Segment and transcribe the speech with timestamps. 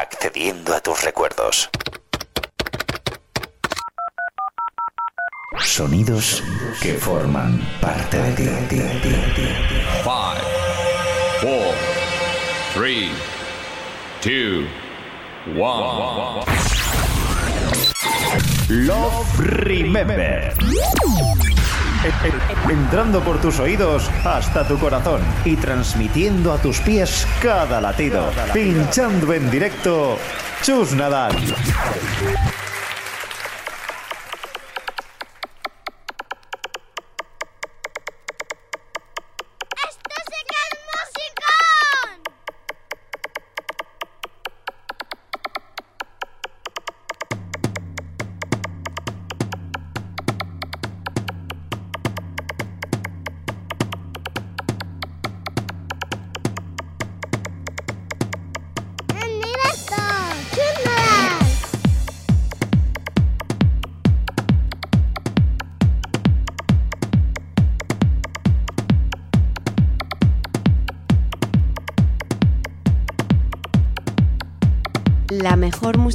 [0.00, 1.68] accediendo a tus recuerdos.
[5.58, 6.42] Sonidos
[6.80, 8.80] que forman parte de ti.
[10.04, 10.12] 5,
[11.40, 11.58] 4,
[12.74, 13.10] 3,
[14.24, 14.66] 2,
[15.56, 16.44] 1.
[18.68, 20.54] Love Remember.
[22.68, 28.30] Entrando por tus oídos hasta tu corazón y transmitiendo a tus pies cada latido.
[28.52, 30.18] Pinchando en directo,
[30.62, 31.36] Chus Nadal.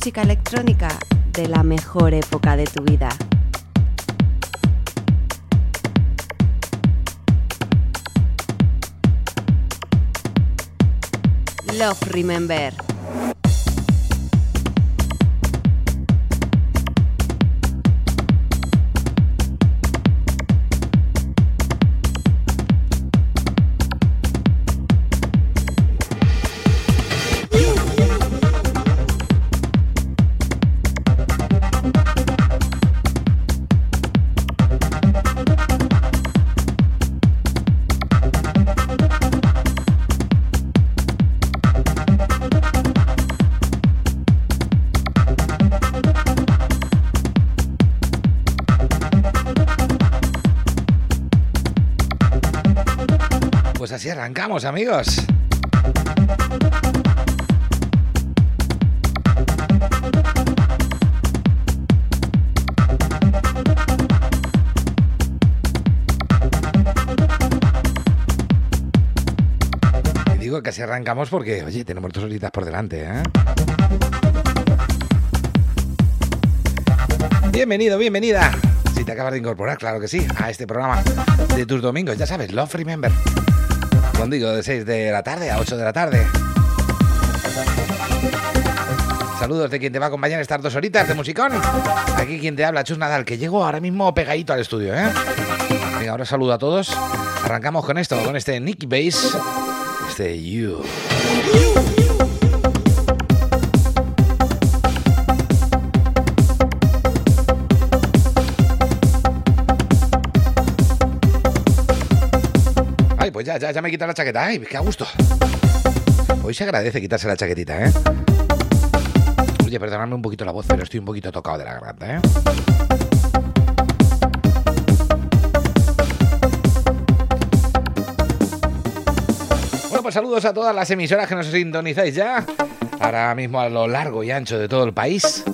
[0.03, 0.89] Música electrónica
[1.31, 3.07] de la mejor época de tu vida.
[11.77, 12.92] Love Remember.
[54.13, 55.07] Arrancamos, amigos.
[70.35, 73.23] Y digo que así arrancamos porque, oye, tenemos dos horitas por delante, ¿eh?
[77.51, 78.51] Bienvenido, bienvenida.
[78.95, 81.01] Si te acabas de incorporar, claro que sí, a este programa
[81.55, 83.11] de tus domingos, ya sabes, Love Remember.
[84.17, 86.27] Contigo de 6 de la tarde a 8 de la tarde.
[89.39, 91.51] Saludos de quien te va a acompañar estas dos horitas de musicón.
[92.15, 95.11] Aquí quien te habla, Chus Nadal, que llego ahora mismo pegadito al estudio, ¿eh?
[95.99, 96.95] Venga, ahora saludo a todos.
[97.43, 99.37] Arrancamos con esto, con este Nicky Bass,
[100.07, 100.81] este You.
[113.63, 114.45] Ya, ya, me he quitado la chaqueta.
[114.45, 115.07] Ay, qué a gusto.
[116.43, 117.91] Hoy se agradece quitarse la chaquetita, ¿eh?
[119.65, 122.19] Oye, perdonadme un poquito la voz, pero estoy un poquito tocado de la garganta, ¿eh?
[129.87, 132.45] Bueno, pues saludos a todas las emisoras que nos sintonizáis ya.
[132.99, 135.45] Ahora mismo a lo largo y ancho de todo el país.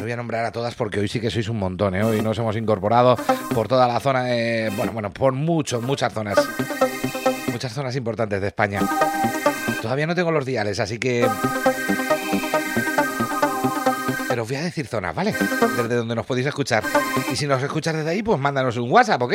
[0.00, 2.02] Voy a nombrar a todas porque hoy sí que sois un montón, ¿eh?
[2.02, 3.16] Hoy nos hemos incorporado
[3.54, 4.24] por toda la zona,
[4.76, 6.36] bueno, bueno, por muchos, muchas zonas.
[7.52, 8.80] Muchas zonas importantes de España.
[9.82, 11.28] Todavía no tengo los diales, así que...
[14.28, 15.34] Pero os voy a decir zonas, ¿vale?
[15.76, 16.82] Desde donde nos podéis escuchar.
[17.32, 19.34] Y si nos escuchas desde ahí, pues mándanos un WhatsApp, ¿ok?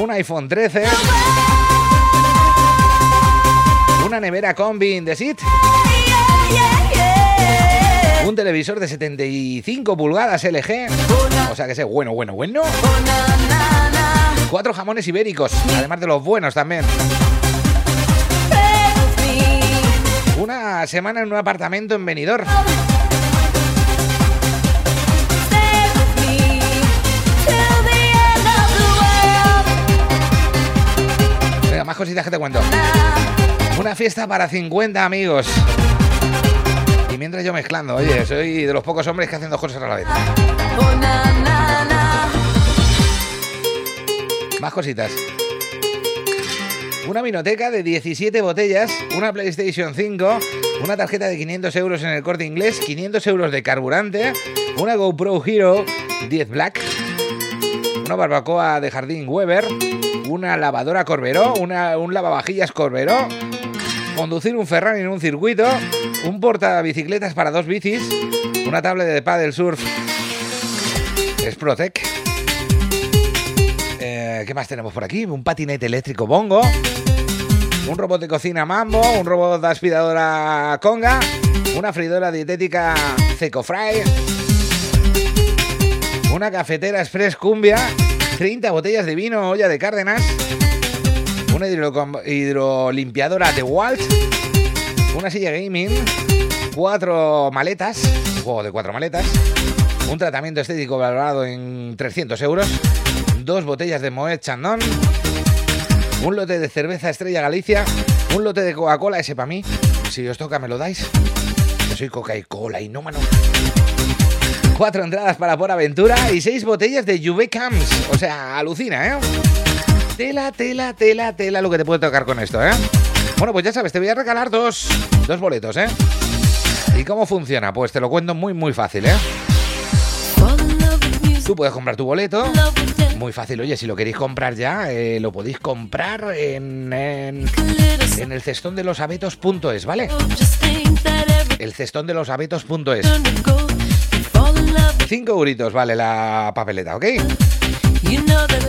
[0.00, 0.84] Un iPhone 13.
[4.06, 5.38] Una nevera combi in the seat.
[8.26, 10.88] Un televisor de 75 pulgadas LG.
[11.50, 12.62] O sea que sé, bueno, bueno, bueno.
[14.50, 16.84] Cuatro jamones ibéricos, además de los buenos también.
[20.38, 22.46] Una semana en un apartamento en Benidorm.
[32.00, 32.58] Cositas que te cuento.
[33.78, 35.46] Una fiesta para 50 amigos.
[37.12, 39.86] Y mientras yo mezclando, oye, soy de los pocos hombres que hacen dos cosas a
[39.86, 40.06] la vez.
[44.62, 45.12] Más cositas.
[47.06, 50.38] Una vinoteca de 17 botellas, una PlayStation 5,
[50.82, 54.32] una tarjeta de 500 euros en el corte inglés, 500 euros de carburante,
[54.78, 55.84] una GoPro Hero
[56.30, 56.80] 10 Black,
[58.06, 59.66] una barbacoa de jardín Weber,
[60.30, 63.26] una lavadora Corberó, una, un lavavajillas Corberó,
[64.16, 65.66] conducir un Ferrari en un circuito,
[66.24, 68.02] un portabicicletas para dos bicis,
[68.66, 69.80] una tablet de paddle surf
[71.50, 72.00] Sprotec.
[74.00, 75.24] Eh, ¿Qué más tenemos por aquí?
[75.24, 76.62] Un patinete eléctrico Bongo,
[77.88, 81.18] un robot de cocina Mambo, un robot de aspiradora Conga,
[81.76, 82.94] una freidora dietética
[83.64, 84.02] Fry,
[86.32, 87.78] una cafetera Express Cumbia,
[88.40, 90.22] 30 botellas de vino olla de Cárdenas,
[91.54, 94.00] una hidrolimpiadora de Walt,
[95.14, 95.90] una silla gaming,
[96.74, 98.02] cuatro maletas,
[98.36, 99.26] un juego de cuatro maletas,
[100.10, 102.66] un tratamiento estético valorado en 300 euros,
[103.40, 104.80] dos botellas de Moet Chandon,
[106.24, 107.84] un lote de cerveza Estrella Galicia,
[108.34, 109.62] un lote de Coca-Cola, ese para mí.
[110.10, 111.06] Si os toca, me lo dais.
[111.90, 113.18] Yo soy coca y cola y no mano.
[114.80, 118.08] Cuatro entradas para Por Aventura y seis botellas de Juve Camps.
[118.14, 119.12] O sea, alucina, ¿eh?
[120.16, 122.70] Tela, tela, tela, tela lo que te puede tocar con esto, ¿eh?
[123.36, 124.88] Bueno, pues ya sabes, te voy a regalar dos,
[125.26, 125.84] dos boletos, ¿eh?
[126.96, 127.74] ¿Y cómo funciona?
[127.74, 129.12] Pues te lo cuento muy, muy fácil, ¿eh?
[131.44, 132.50] Tú puedes comprar tu boleto.
[133.18, 137.50] Muy fácil, oye, si lo queréis comprar ya, eh, lo podéis comprar en, en,
[138.16, 140.08] en el cestón de los abetos.es, ¿vale?
[141.58, 143.06] El cestón de los abetos.es.
[145.10, 147.04] 5 euritos vale la papeleta, ¿ok?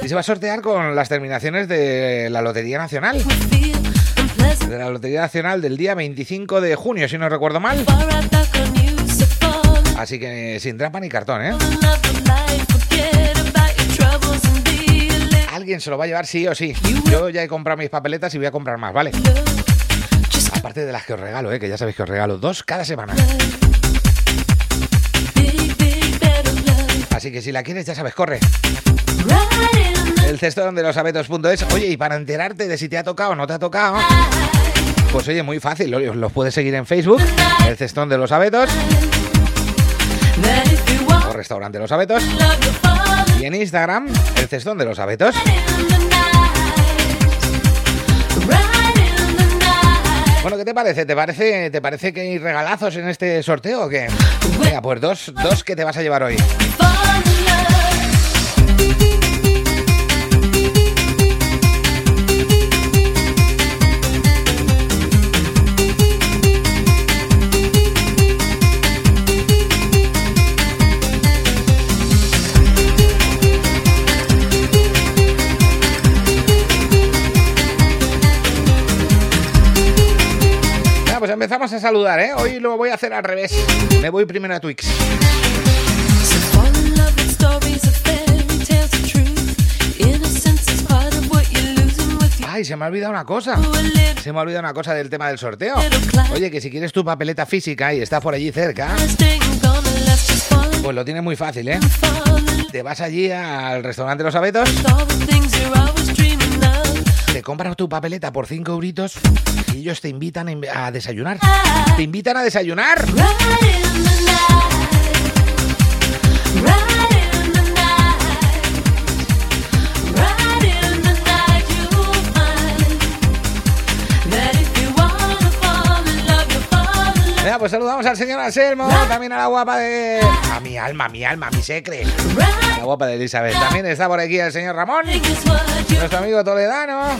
[0.01, 3.23] Y se va a sortear con las terminaciones de la Lotería Nacional.
[4.67, 7.85] De la Lotería Nacional del día 25 de junio, si no recuerdo mal.
[9.99, 11.53] Así que sin trampa ni cartón, ¿eh?
[15.53, 16.73] Alguien se lo va a llevar sí o sí.
[17.11, 19.11] Yo ya he comprado mis papeletas y voy a comprar más, ¿vale?
[20.53, 21.59] Aparte de las que os regalo, ¿eh?
[21.59, 23.13] Que ya sabéis que os regalo dos cada semana.
[27.21, 28.39] Así que si la quieres, ya sabes, corre.
[30.25, 31.71] El cestón de los abetos.es.
[31.71, 33.99] Oye, y para enterarte de si te ha tocado o no te ha tocado,
[35.11, 35.91] pues oye, muy fácil.
[35.91, 37.21] Los puedes seguir en Facebook,
[37.67, 38.71] el cestón de los abetos,
[41.29, 42.23] o restaurante Los Abetos,
[43.39, 45.35] y en Instagram, el cestón de los abetos.
[50.41, 51.05] Bueno, ¿qué te parece?
[51.05, 54.07] ¿Te parece, te parece que hay regalazos en este sorteo o qué?
[54.59, 56.35] Venga, pues dos, dos que te vas a llevar hoy.
[81.41, 82.33] Empezamos a saludar, ¿eh?
[82.35, 83.51] Hoy lo voy a hacer al revés.
[83.99, 84.87] Me voy primero a Twix.
[92.47, 93.57] Ay, se me ha olvidado una cosa.
[94.21, 95.77] Se me ha olvidado una cosa del tema del sorteo.
[96.31, 98.95] Oye, que si quieres tu papeleta física y está por allí cerca,
[100.83, 101.79] pues lo tienes muy fácil, ¿eh?
[102.71, 104.69] Te vas allí al restaurante Los Abetos,
[107.33, 109.19] te compras tu papeleta por 5 euritos
[109.77, 111.39] ellos te invitan a desayunar.
[111.95, 113.05] Te invitan a desayunar.
[127.43, 130.21] Venga, pues saludamos al señor Anselmo, también a la guapa de...
[130.53, 132.05] A mi alma, mi alma, mi secre.
[132.77, 133.53] La guapa de Elizabeth.
[133.53, 137.17] También está por aquí el señor Ramón, nuestro amigo toledano.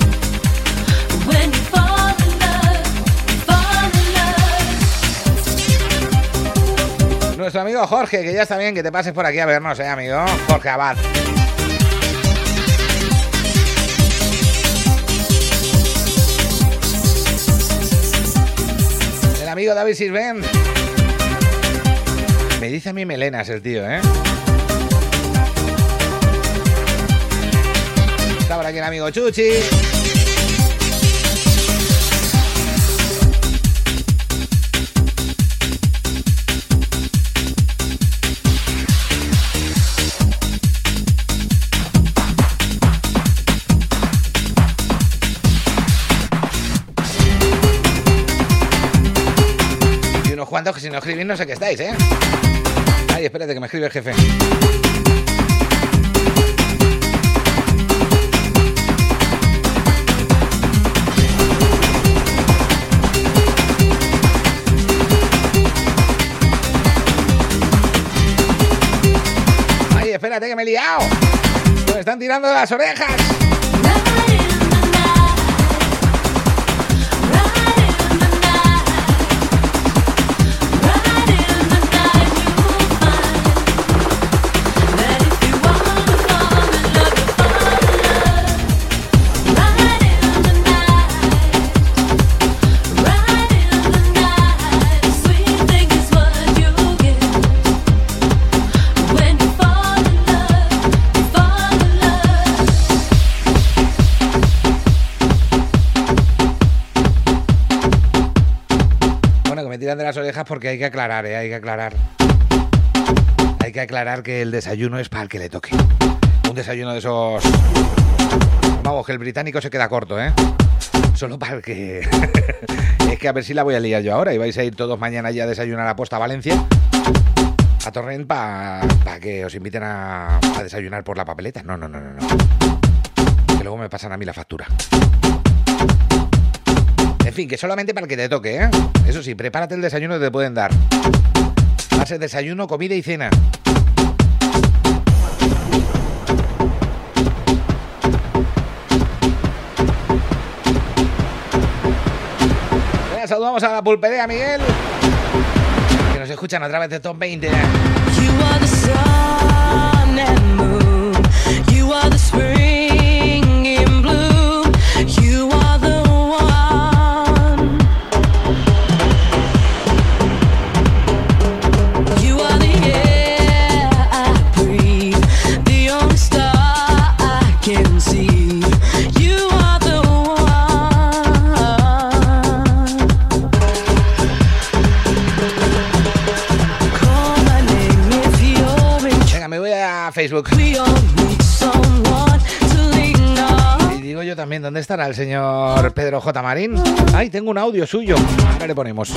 [7.42, 9.88] Nuestro amigo Jorge, que ya está bien que te pases por aquí a vernos, eh,
[9.88, 10.24] amigo.
[10.48, 10.96] Jorge Abad.
[19.42, 20.42] El amigo David Sirven.
[22.60, 24.02] Me dice a mí melenas el tío, ¿eh?
[28.40, 29.91] Está por aquí el amigo Chuchi.
[50.64, 51.92] Que si no escribís no sé qué estáis, ¿eh?
[53.16, 54.14] Ay, espérate que me escribe el jefe.
[69.98, 71.00] Ay, espérate que me he liado.
[71.92, 73.51] Me están tirando de las orejas.
[109.98, 111.36] De las orejas porque hay que aclarar, ¿eh?
[111.36, 111.94] Hay que aclarar.
[113.60, 115.76] Hay que aclarar que el desayuno es para el que le toque.
[116.50, 117.44] Un desayuno de esos...
[118.84, 120.34] Vamos, que el británico se queda corto, ¿eh?
[121.14, 122.02] Solo para el que...
[123.12, 124.74] Es que a ver si la voy a liar yo ahora y vais a ir
[124.74, 126.56] todos mañana ya a desayunar a posta a Valencia.
[127.86, 128.88] A Torrent para
[129.20, 131.62] que os inviten a, a desayunar por la papeleta.
[131.62, 132.28] No, no, no, no, no.
[133.58, 134.66] Que luego me pasan a mí la factura.
[137.48, 138.70] Que solamente para el que te toque, ¿eh?
[139.08, 140.72] Eso sí, prepárate el desayuno que te pueden dar.
[140.72, 143.30] Va desayuno, comida y cena.
[153.26, 154.62] Saludamos a la pulpería, Miguel.
[156.14, 157.50] Que nos escuchan a través de Top 20.
[190.32, 190.50] Facebook.
[193.98, 196.42] Y digo yo también, ¿dónde estará el señor Pedro J.
[196.42, 196.82] Marín?
[197.14, 198.16] Ay, tengo un audio suyo.
[198.54, 199.12] Ahora le ponemos.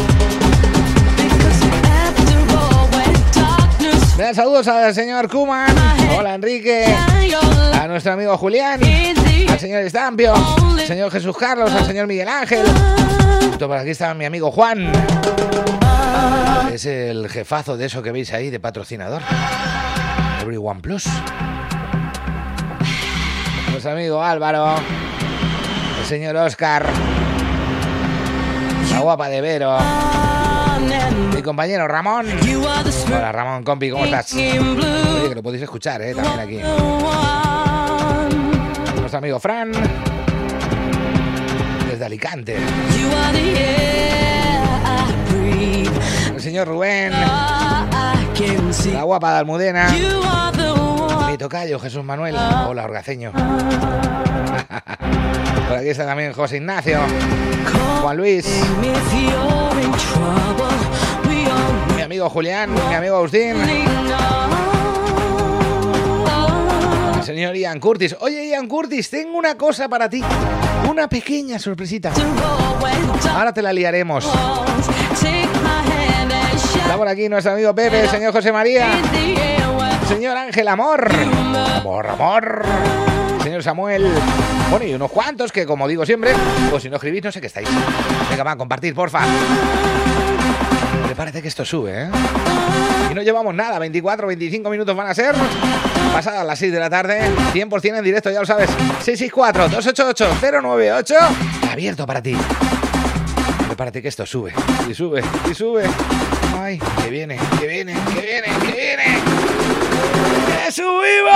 [4.16, 5.74] Venga, saludos al señor Kuman.
[6.18, 6.86] Hola, Enrique.
[7.80, 8.80] A nuestro amigo Julián.
[9.48, 10.34] Al señor Estampio.
[10.34, 11.70] Al señor Jesús Carlos.
[11.70, 12.66] Al señor Miguel Ángel.
[13.48, 14.90] Justo por aquí está mi amigo Juan.
[16.72, 19.22] Es el jefazo de eso que veis ahí de patrocinador.
[20.44, 21.08] Everyone Plus.
[23.70, 24.74] Nuestro amigo Álvaro.
[26.00, 26.86] El señor Oscar.
[28.90, 29.78] La guapa de Vero.
[31.34, 32.26] Mi compañero Ramón.
[33.06, 34.34] Hola Ramón, compi, ¿cómo estás?
[34.34, 36.14] Oye, que lo podéis escuchar, ¿eh?
[36.14, 36.58] También aquí.
[39.00, 39.72] Nuestro amigo Fran.
[41.88, 42.58] Desde Alicante.
[46.34, 47.14] El señor Rubén.
[48.92, 49.86] La guapa de Almudena.
[51.30, 52.34] Mi tocayo, Jesús Manuel.
[52.66, 53.30] Hola, Orgaceño.
[55.68, 56.98] Por aquí está también José Ignacio.
[58.02, 58.44] Juan Luis.
[61.94, 62.74] Mi amigo Julián.
[62.88, 63.54] Mi amigo Agustín.
[67.16, 68.16] El señor Ian Curtis.
[68.18, 70.24] Oye, Ian Curtis, tengo una cosa para ti.
[70.90, 72.10] Una pequeña sorpresita.
[73.32, 74.28] Ahora te la liaremos.
[76.84, 78.86] Está por aquí nuestro amigo Pepe, el señor José María.
[80.02, 81.08] El señor Ángel Amor.
[81.80, 82.62] Amor, amor.
[83.42, 84.06] Señor Samuel.
[84.70, 86.34] Bueno, y unos cuantos que, como digo siempre,
[86.70, 87.66] pues si no escribís, no sé qué estáis.
[88.28, 89.20] Venga, va, compartir, porfa.
[91.06, 92.08] Prepárate que esto sube, ¿eh?
[93.10, 95.34] Y no llevamos nada, 24, 25 minutos van a ser.
[96.12, 97.22] Pasadas las 6 de la tarde,
[97.54, 98.68] 100% en directo, ya lo sabes.
[99.04, 101.14] 664-288-098.
[101.72, 102.36] Abierto para ti.
[103.66, 104.52] Prepárate que esto sube,
[104.88, 105.84] y sube, y sube.
[106.56, 109.22] Ay, que viene, que viene, que viene, que viene.
[110.64, 111.34] ¡Que subimos!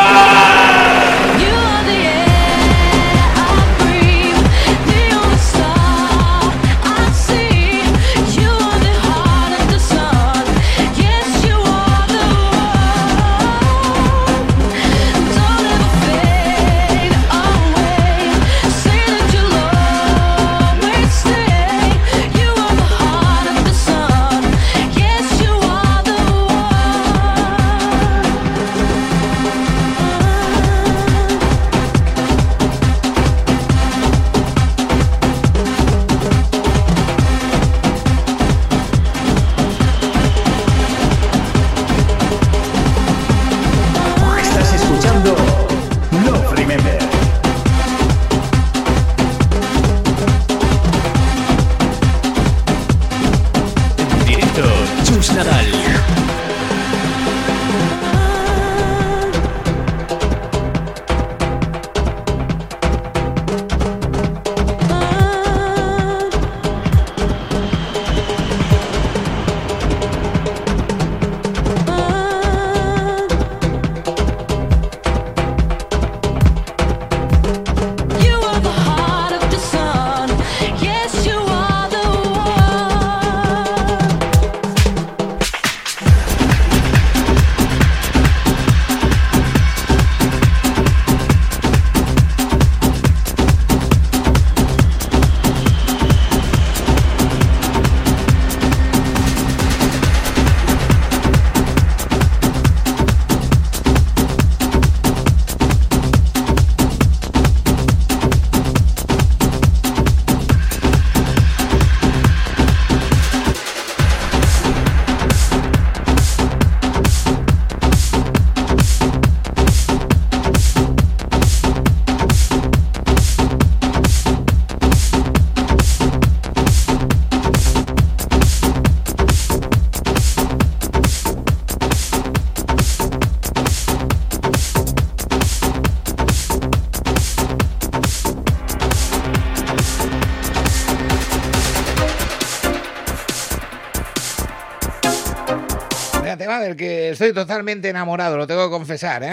[146.68, 149.32] Del que estoy totalmente enamorado, lo tengo que confesar, ¿eh?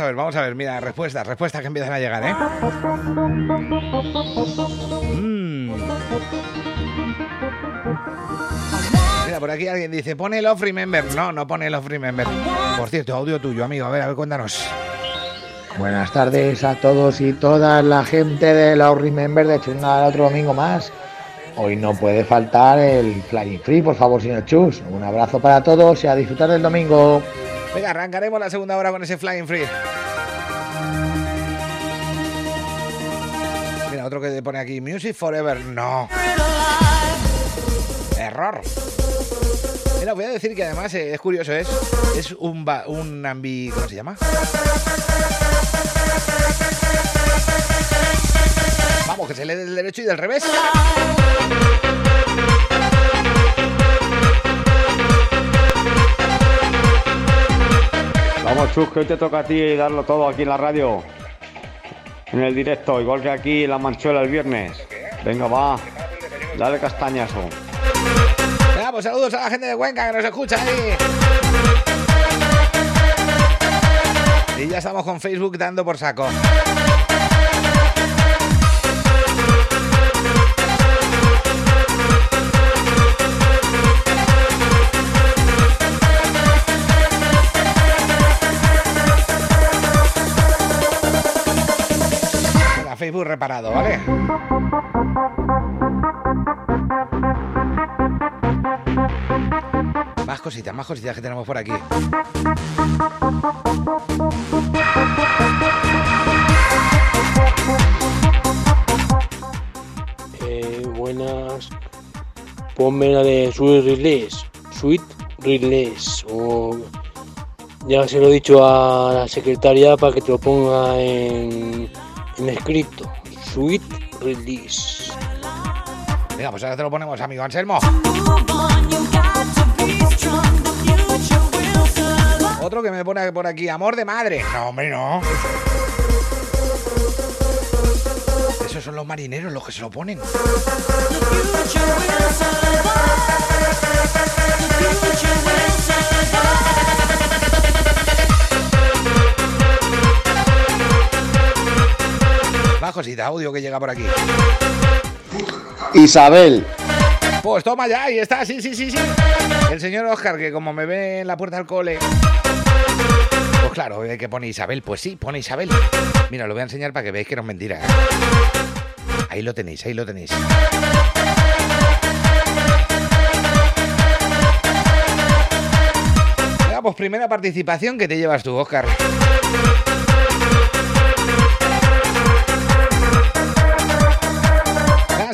[0.00, 0.54] a, ver, vamos a ver.
[0.54, 2.34] Mira, respuestas, respuestas que empiezan a llegar, ¿eh?
[5.14, 5.72] Mm.
[9.26, 11.04] Mira, por aquí alguien dice, pone Love Remember.
[11.14, 12.26] No, no pone Love Remember.
[12.78, 13.86] Por cierto, audio tuyo, amigo.
[13.86, 14.66] A ver, a ver, cuéntanos.
[15.78, 20.52] Buenas tardes a todos y todas la gente de los Remember de Chunga otro domingo
[20.52, 20.92] más.
[21.56, 24.82] Hoy no puede faltar el Flying Free, por favor, señor Chus.
[24.90, 27.22] Un abrazo para todos y a disfrutar del domingo.
[27.74, 29.66] Venga, arrancaremos la segunda hora con ese Flying Free.
[33.90, 35.58] Mira, otro que pone aquí, Music Forever.
[35.60, 36.08] No.
[38.18, 38.60] Error.
[40.00, 41.68] Mira, voy a decir que además eh, es curioso, es,
[42.16, 43.70] es un, ba- un ambi...
[43.72, 44.16] ¿Cómo se llama?
[49.06, 50.44] Vamos, que se lee del derecho y del revés.
[58.60, 61.02] Vamos, Chus, que hoy te toca a ti darlo todo aquí en la radio.
[62.26, 64.86] En el directo, igual que aquí en la manchuela el viernes.
[65.24, 65.78] Venga, va.
[66.58, 67.48] Dale castañazo.
[68.76, 70.94] Venga, pues saludos a la gente de Cuenca que nos escucha ahí.
[74.58, 76.26] Y ya estamos con Facebook dando por saco.
[93.10, 93.98] Facebook reparado, ¿vale?
[100.26, 101.72] Más cositas, más cositas que tenemos por aquí.
[110.42, 111.68] Eh, buenas.
[112.76, 114.36] Ponme la de Sweet Release.
[114.70, 115.02] Sweet
[115.40, 116.24] Release.
[116.30, 116.78] O
[117.88, 121.90] ya se lo he dicho a la secretaria para que te lo ponga en,
[122.40, 123.12] en escrito.
[123.52, 123.82] Sweet
[124.20, 125.12] Release.
[126.36, 127.78] Venga, pues ahora te lo ponemos, amigo Anselmo.
[132.62, 134.44] Otro que me pone por aquí, amor de madre.
[134.52, 135.20] No, hombre, no.
[138.64, 140.18] Esos son los marineros los que se lo ponen.
[152.80, 154.04] Más cosita, audio que llega por aquí.
[155.94, 156.66] Isabel,
[157.42, 158.98] Pues toma ya, ahí está, sí, sí, sí, sí.
[159.70, 161.98] El señor Oscar, que como me ve en la puerta del cole.
[163.60, 164.82] Pues claro, hay que pone Isabel.
[164.82, 165.68] Pues sí, pone Isabel.
[166.30, 167.76] Mira, lo voy a enseñar para que veáis que no es mentira.
[167.80, 167.88] ¿eh?
[169.28, 170.30] Ahí lo tenéis, ahí lo tenéis.
[176.66, 178.86] Venga, pues primera participación que te llevas tú, Oscar.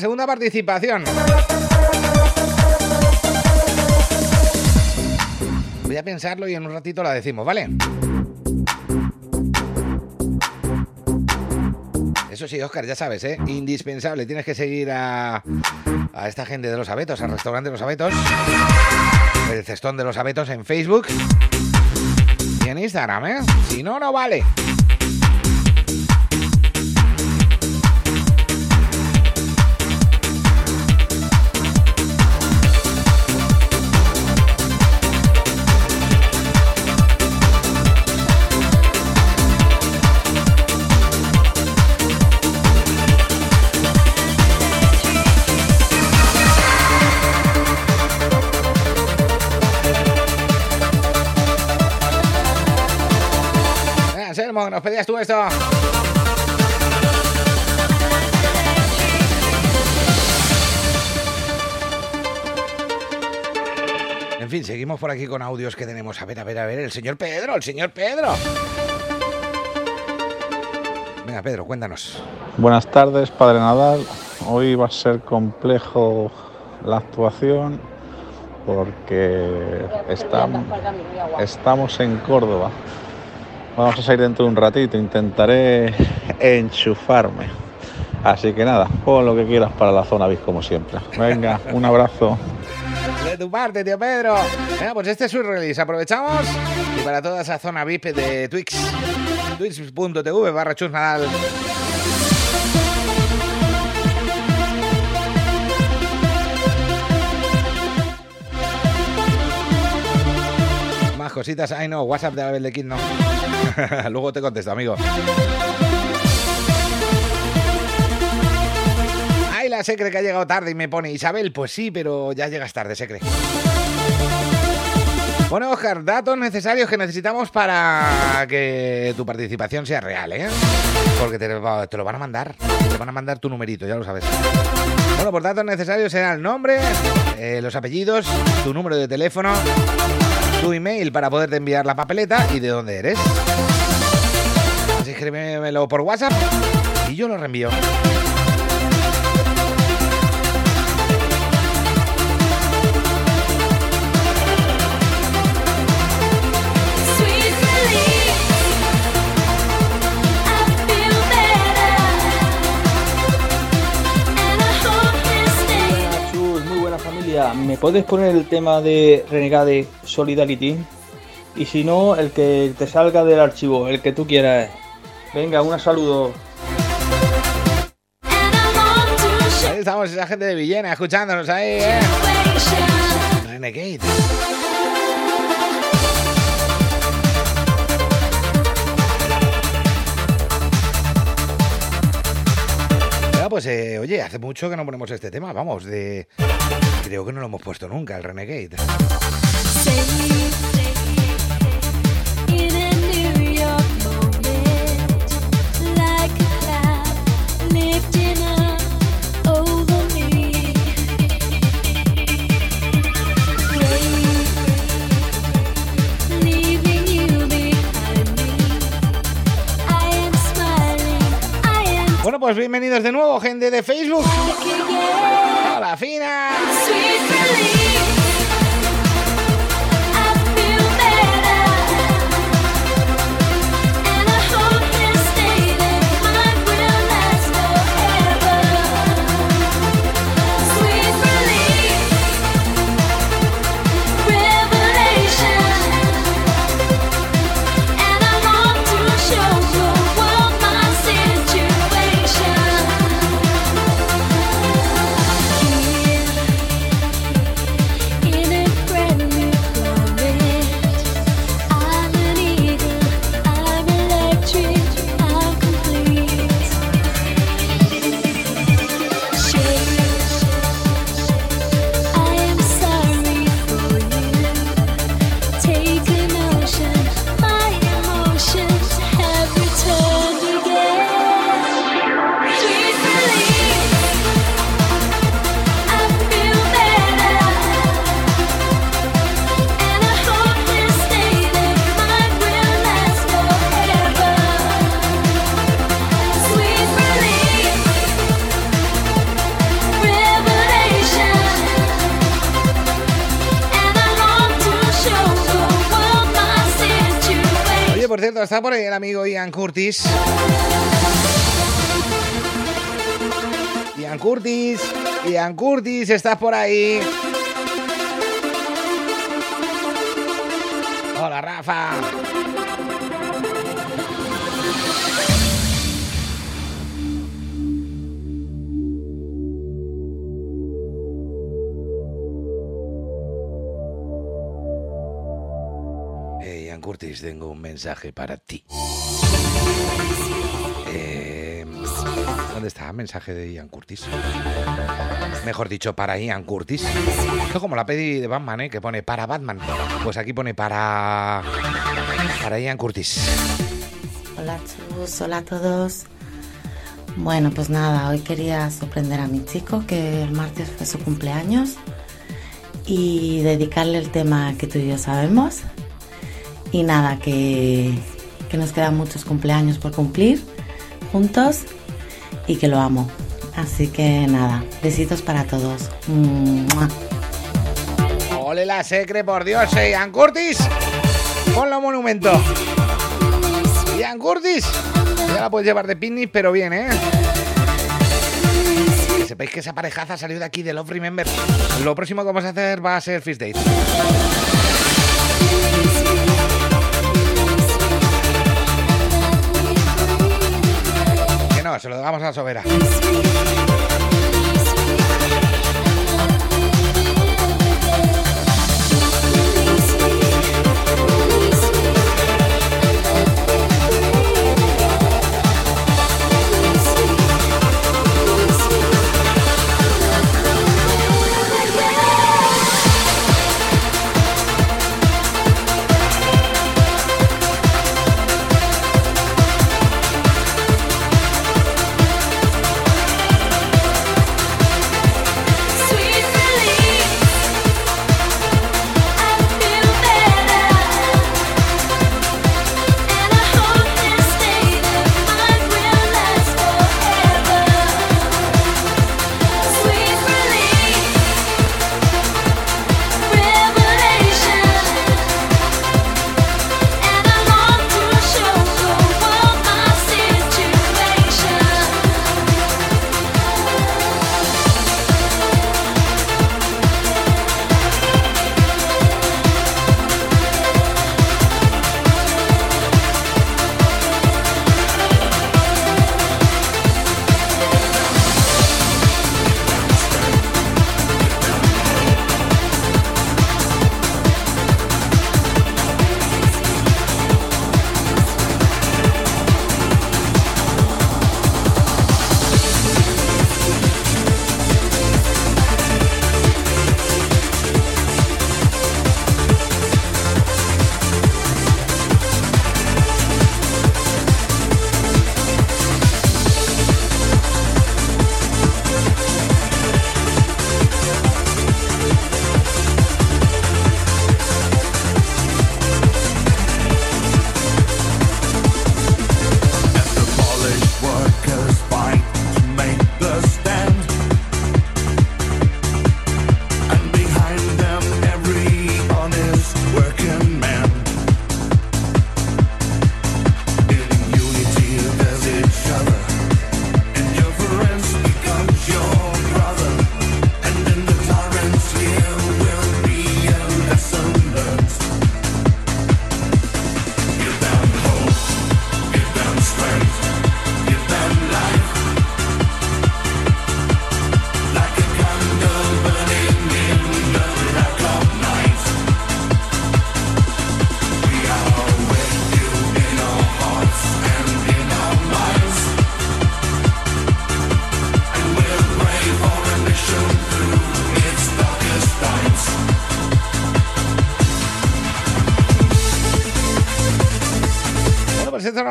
[0.07, 1.03] Segunda participación.
[5.83, 7.69] Voy a pensarlo y en un ratito la decimos, ¿vale?
[12.31, 13.37] Eso sí, Oscar, ya sabes, ¿eh?
[13.49, 14.27] Indispensable.
[14.27, 15.43] Tienes que seguir a,
[16.13, 18.15] a esta gente de los abetos, al restaurante de los abetos.
[19.51, 21.09] El cestón de los abetos en Facebook.
[22.65, 23.39] Y en Instagram, ¿eh?
[23.71, 24.45] Si no, no vale.
[54.71, 55.35] Nos pedías tú esto.
[64.41, 66.21] En fin, seguimos por aquí con audios que tenemos.
[66.23, 66.79] A ver, a ver, a ver.
[66.79, 68.29] El señor Pedro, el señor Pedro.
[71.27, 72.23] Venga, Pedro, cuéntanos.
[72.57, 74.07] Buenas tardes, Padre Nadal.
[74.49, 76.31] Hoy va a ser complejo
[76.85, 77.81] la actuación
[78.65, 80.65] porque estamos,
[81.41, 82.71] estamos en Córdoba.
[83.77, 85.95] Vamos a salir dentro de un ratito, intentaré
[86.41, 87.47] enchufarme.
[88.25, 90.99] Así que nada, pon lo que quieras para la zona bis como siempre.
[91.19, 92.39] Venga, un abrazo.
[93.25, 94.37] De tu parte, tío Pedro.
[94.81, 95.81] Venga, pues este es su release.
[95.81, 96.43] Aprovechamos.
[96.99, 98.75] Y para toda esa zona VIP de Twix.
[99.59, 100.91] Twix.tv barra Chus
[111.37, 111.71] cositas.
[111.71, 112.97] Ay, no, WhatsApp de Abel de Kid no.
[114.11, 114.97] Luego te contesto, amigo.
[119.55, 121.53] Ay, la secre que ha llegado tarde y me pone Isabel.
[121.53, 123.21] Pues sí, pero ya llegas tarde, secre.
[125.51, 130.49] Bueno, Oscar, datos necesarios que necesitamos para que tu participación sea real, ¿eh?
[131.21, 132.55] Porque te, lo- te lo van a mandar.
[132.91, 134.25] Te van a mandar tu numerito, ya lo sabes.
[135.17, 136.79] Bueno, por datos necesarios será el nombre,
[137.39, 138.27] eh, los apellidos,
[138.65, 139.53] tu número de teléfono,
[140.67, 143.17] tu email para poderte enviar la papeleta y de dónde eres.
[145.07, 146.33] Escríbemelo por WhatsApp
[147.09, 147.71] y yo lo reenvío.
[167.65, 170.77] ¿Me puedes poner el tema de Renegade Solidarity?
[171.57, 174.71] Y si no, el que te salga del archivo, el que tú quieras.
[175.35, 176.33] Venga, un saludo.
[179.69, 182.01] Ahí estamos, esa gente de Villena, escuchándonos ahí, ¿eh?
[183.49, 184.01] Renegade.
[193.57, 196.29] Pues eh, oye, hace mucho que no ponemos este tema, vamos, de...
[197.07, 198.77] Creo que no lo hemos puesto nunca, el Renegade.
[222.27, 224.25] Bueno, pues bienvenidos de nuevo, gente de Facebook.
[225.77, 226.51] Hola, Fina.
[308.57, 310.03] Está por ahí el amigo Ian Curtis.
[313.99, 314.81] Ian Curtis,
[315.29, 316.99] Ian Curtis, estás por ahí.
[321.23, 321.91] Hola, Rafa.
[337.21, 338.65] Tengo un mensaje para ti.
[340.89, 341.65] Eh,
[342.53, 344.05] ¿Dónde está el mensaje de Ian Curtis?
[345.45, 346.85] Mejor dicho, para Ian Curtis.
[347.47, 348.71] Esto como la peli de Batman, ¿eh?
[348.71, 349.59] Que pone para Batman.
[350.05, 351.43] Pues aquí pone para...
[352.43, 353.19] Para Ian Curtis.
[354.39, 356.05] Hola chus, hola a todos.
[357.17, 361.77] Bueno, pues nada, hoy quería sorprender a mi chico que el martes fue su cumpleaños
[362.85, 365.63] y dedicarle el tema que tú y yo sabemos.
[366.73, 367.95] Y nada, que,
[368.51, 370.43] que nos quedan muchos cumpleaños por cumplir
[371.13, 371.63] juntos
[372.47, 373.09] y que lo amo.
[373.57, 375.89] Así que nada, besitos para todos.
[376.09, 376.89] ¡Mua!
[378.39, 379.73] ¡Ole la secre, por Dios!
[379.75, 380.59] eh, ¡Ian Curtis!
[381.55, 382.31] ¡Ponlo monumento!
[383.99, 384.65] ¡Ian Curtis!
[385.29, 386.89] Ya la puedes llevar de picnic, pero bien, ¿eh?
[389.17, 391.27] Que sepáis que esa parejaza salió de aquí, de Love Remember.
[391.83, 393.59] Lo próximo que vamos a hacer va a ser First Date.
[401.79, 402.63] Se lo damos a la sobera.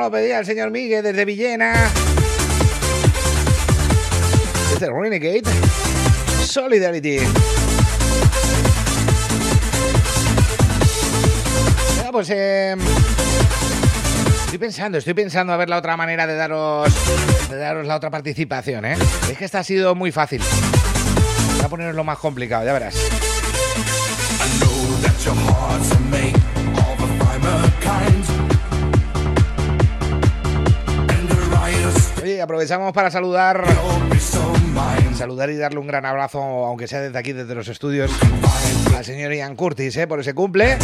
[0.06, 1.74] Lo pedía el señor Miguel desde Villena.
[4.72, 5.42] Desde Renegade.
[6.44, 7.22] Solidarity.
[11.98, 12.76] Venga, pues eh,
[14.44, 16.94] estoy pensando, estoy pensando a ver la otra manera de daros,
[17.50, 18.98] de daros la otra participación, ¿eh?
[19.28, 20.40] Es que esta ha sido muy fácil.
[21.56, 22.96] Voy a poneros lo más complicado, ya verás.
[26.16, 26.45] Oye,
[32.56, 33.66] aprovechamos para saludar
[35.14, 38.10] saludar y darle un gran abrazo, aunque sea desde aquí, desde los estudios,
[38.96, 40.08] al señor Ian Curtis, ¿eh?
[40.08, 40.78] por ese cumple,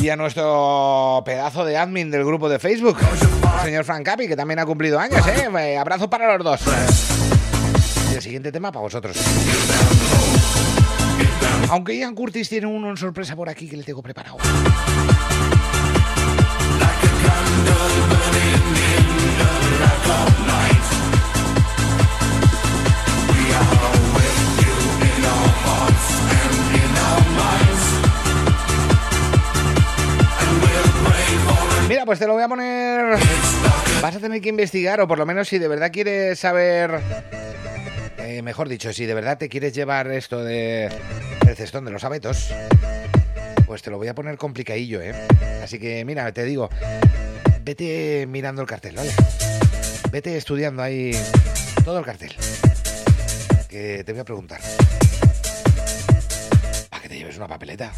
[0.00, 2.96] y a nuestro pedazo de admin del grupo de Facebook,
[3.58, 5.20] el señor Frank Capi, que también ha cumplido años.
[5.26, 5.50] ¿eh?
[5.54, 6.60] Eh, Abrazo para los dos.
[8.10, 9.18] Y el siguiente tema para vosotros.
[11.68, 14.38] Aunque Ian Curtis tiene uno sorpresa por aquí que le tengo preparado.
[32.04, 33.16] Pues te lo voy a poner.
[34.02, 37.00] Vas a tener que investigar, o por lo menos si de verdad quieres saber.
[38.18, 40.90] eh, mejor dicho, si de verdad te quieres llevar esto de.
[41.46, 42.50] El cestón de los abetos.
[43.66, 45.14] Pues te lo voy a poner complicadillo, ¿eh?
[45.62, 46.68] Así que, mira, te digo.
[47.62, 49.10] Vete mirando el cartel, ¿vale?
[50.12, 51.12] Vete estudiando ahí
[51.84, 52.34] todo el cartel.
[53.68, 54.60] Que te voy a preguntar.
[56.90, 57.92] Para que te lleves una papeleta.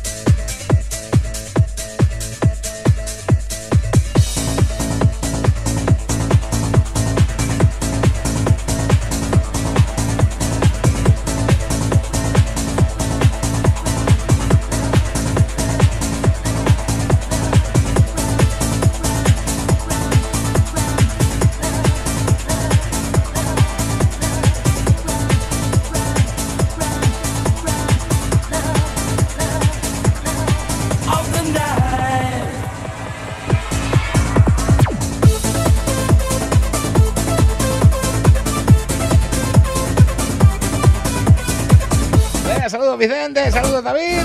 [42.68, 44.22] Saludos Vicente, saludos David,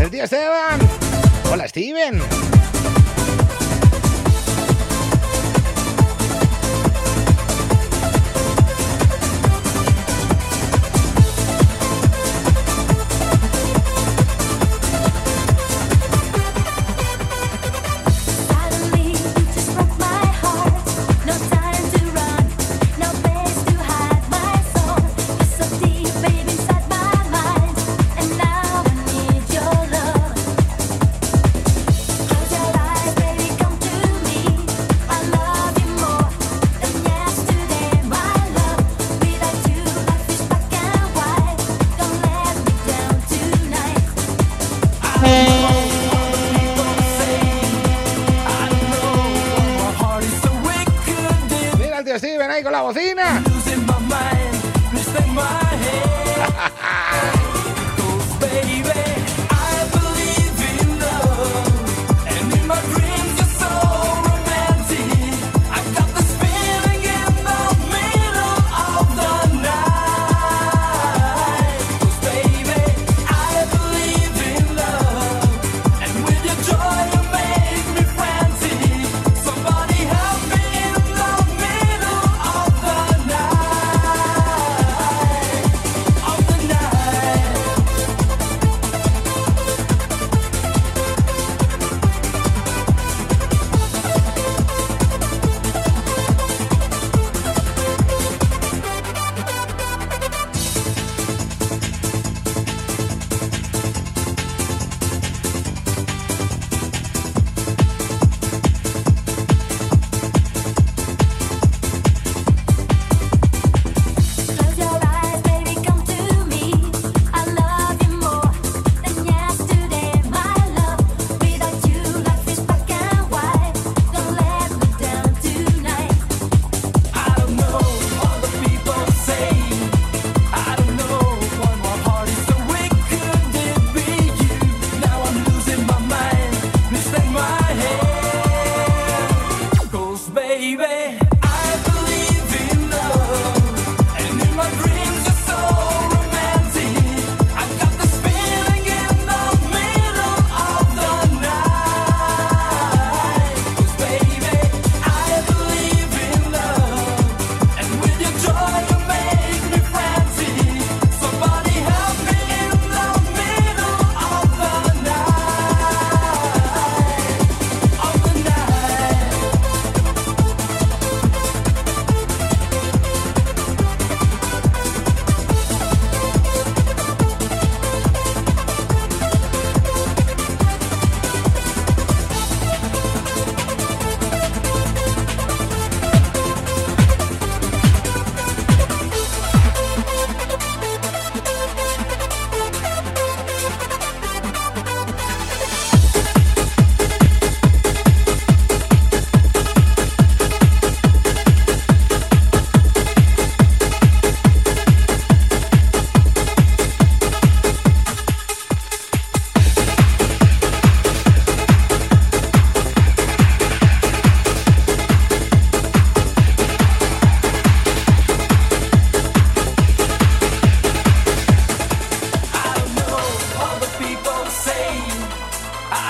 [0.00, 0.78] el tío Esteban.
[1.50, 2.57] Hola Steven.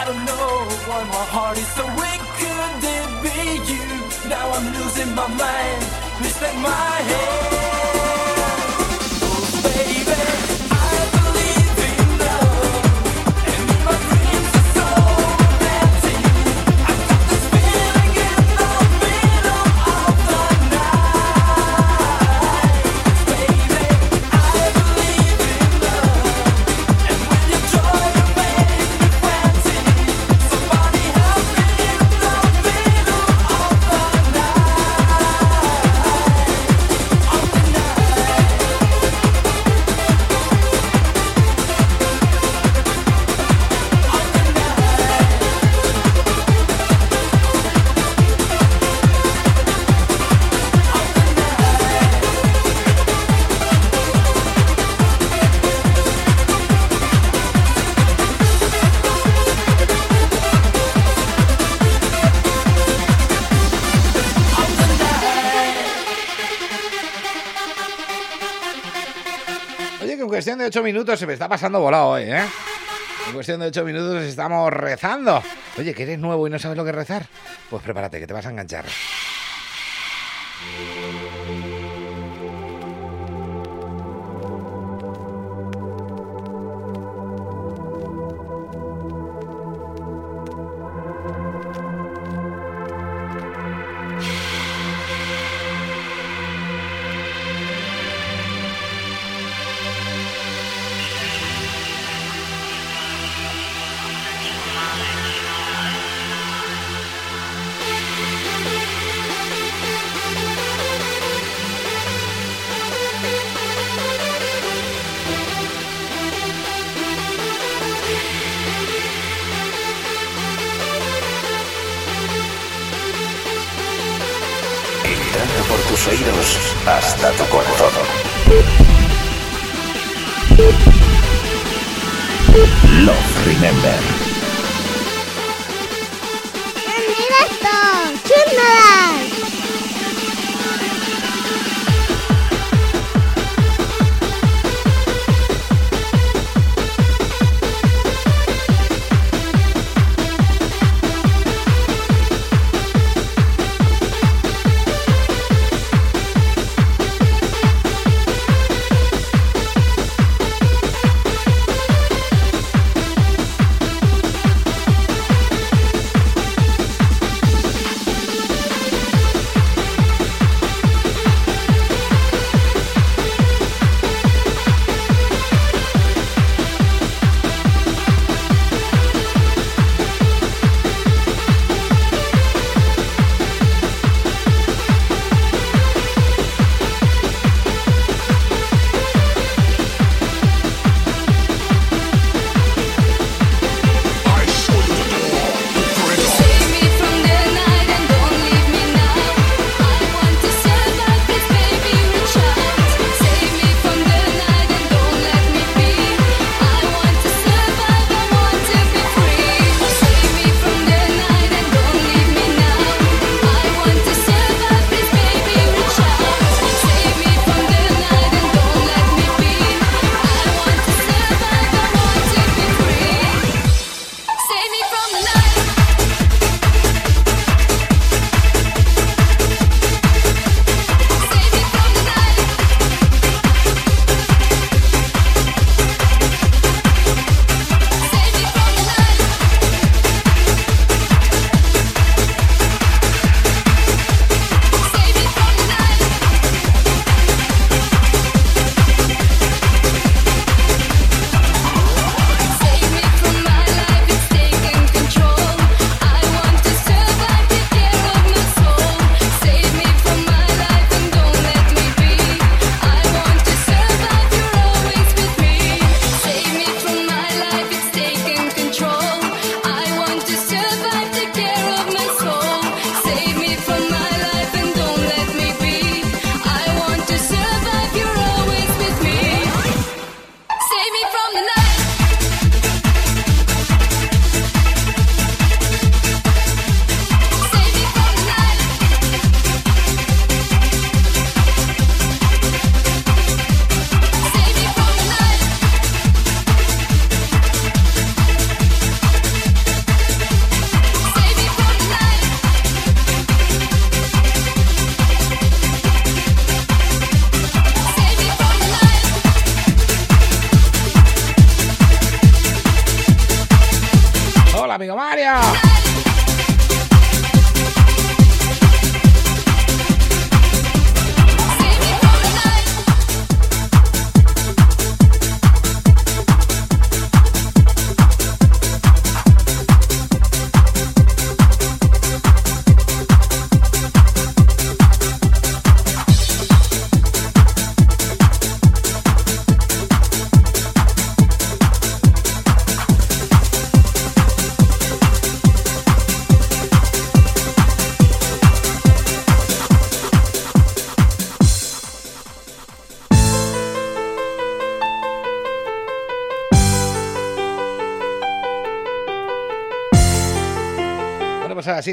[0.09, 2.21] don't know why my heart is so weak.
[2.41, 3.39] Could it be
[3.71, 3.87] you?
[4.31, 5.83] Now I'm losing my mind.
[6.19, 7.58] Please take my hand.
[70.69, 72.45] 8 minutos se me está pasando volado hoy, ¿eh?
[73.27, 75.43] En cuestión de 8 minutos estamos rezando.
[75.79, 77.27] Oye, que eres nuevo y no sabes lo que es rezar.
[77.71, 78.85] Pues prepárate, que te vas a enganchar.
[127.25, 127.89] Hasta tu corazón.
[133.05, 134.28] Love Remember.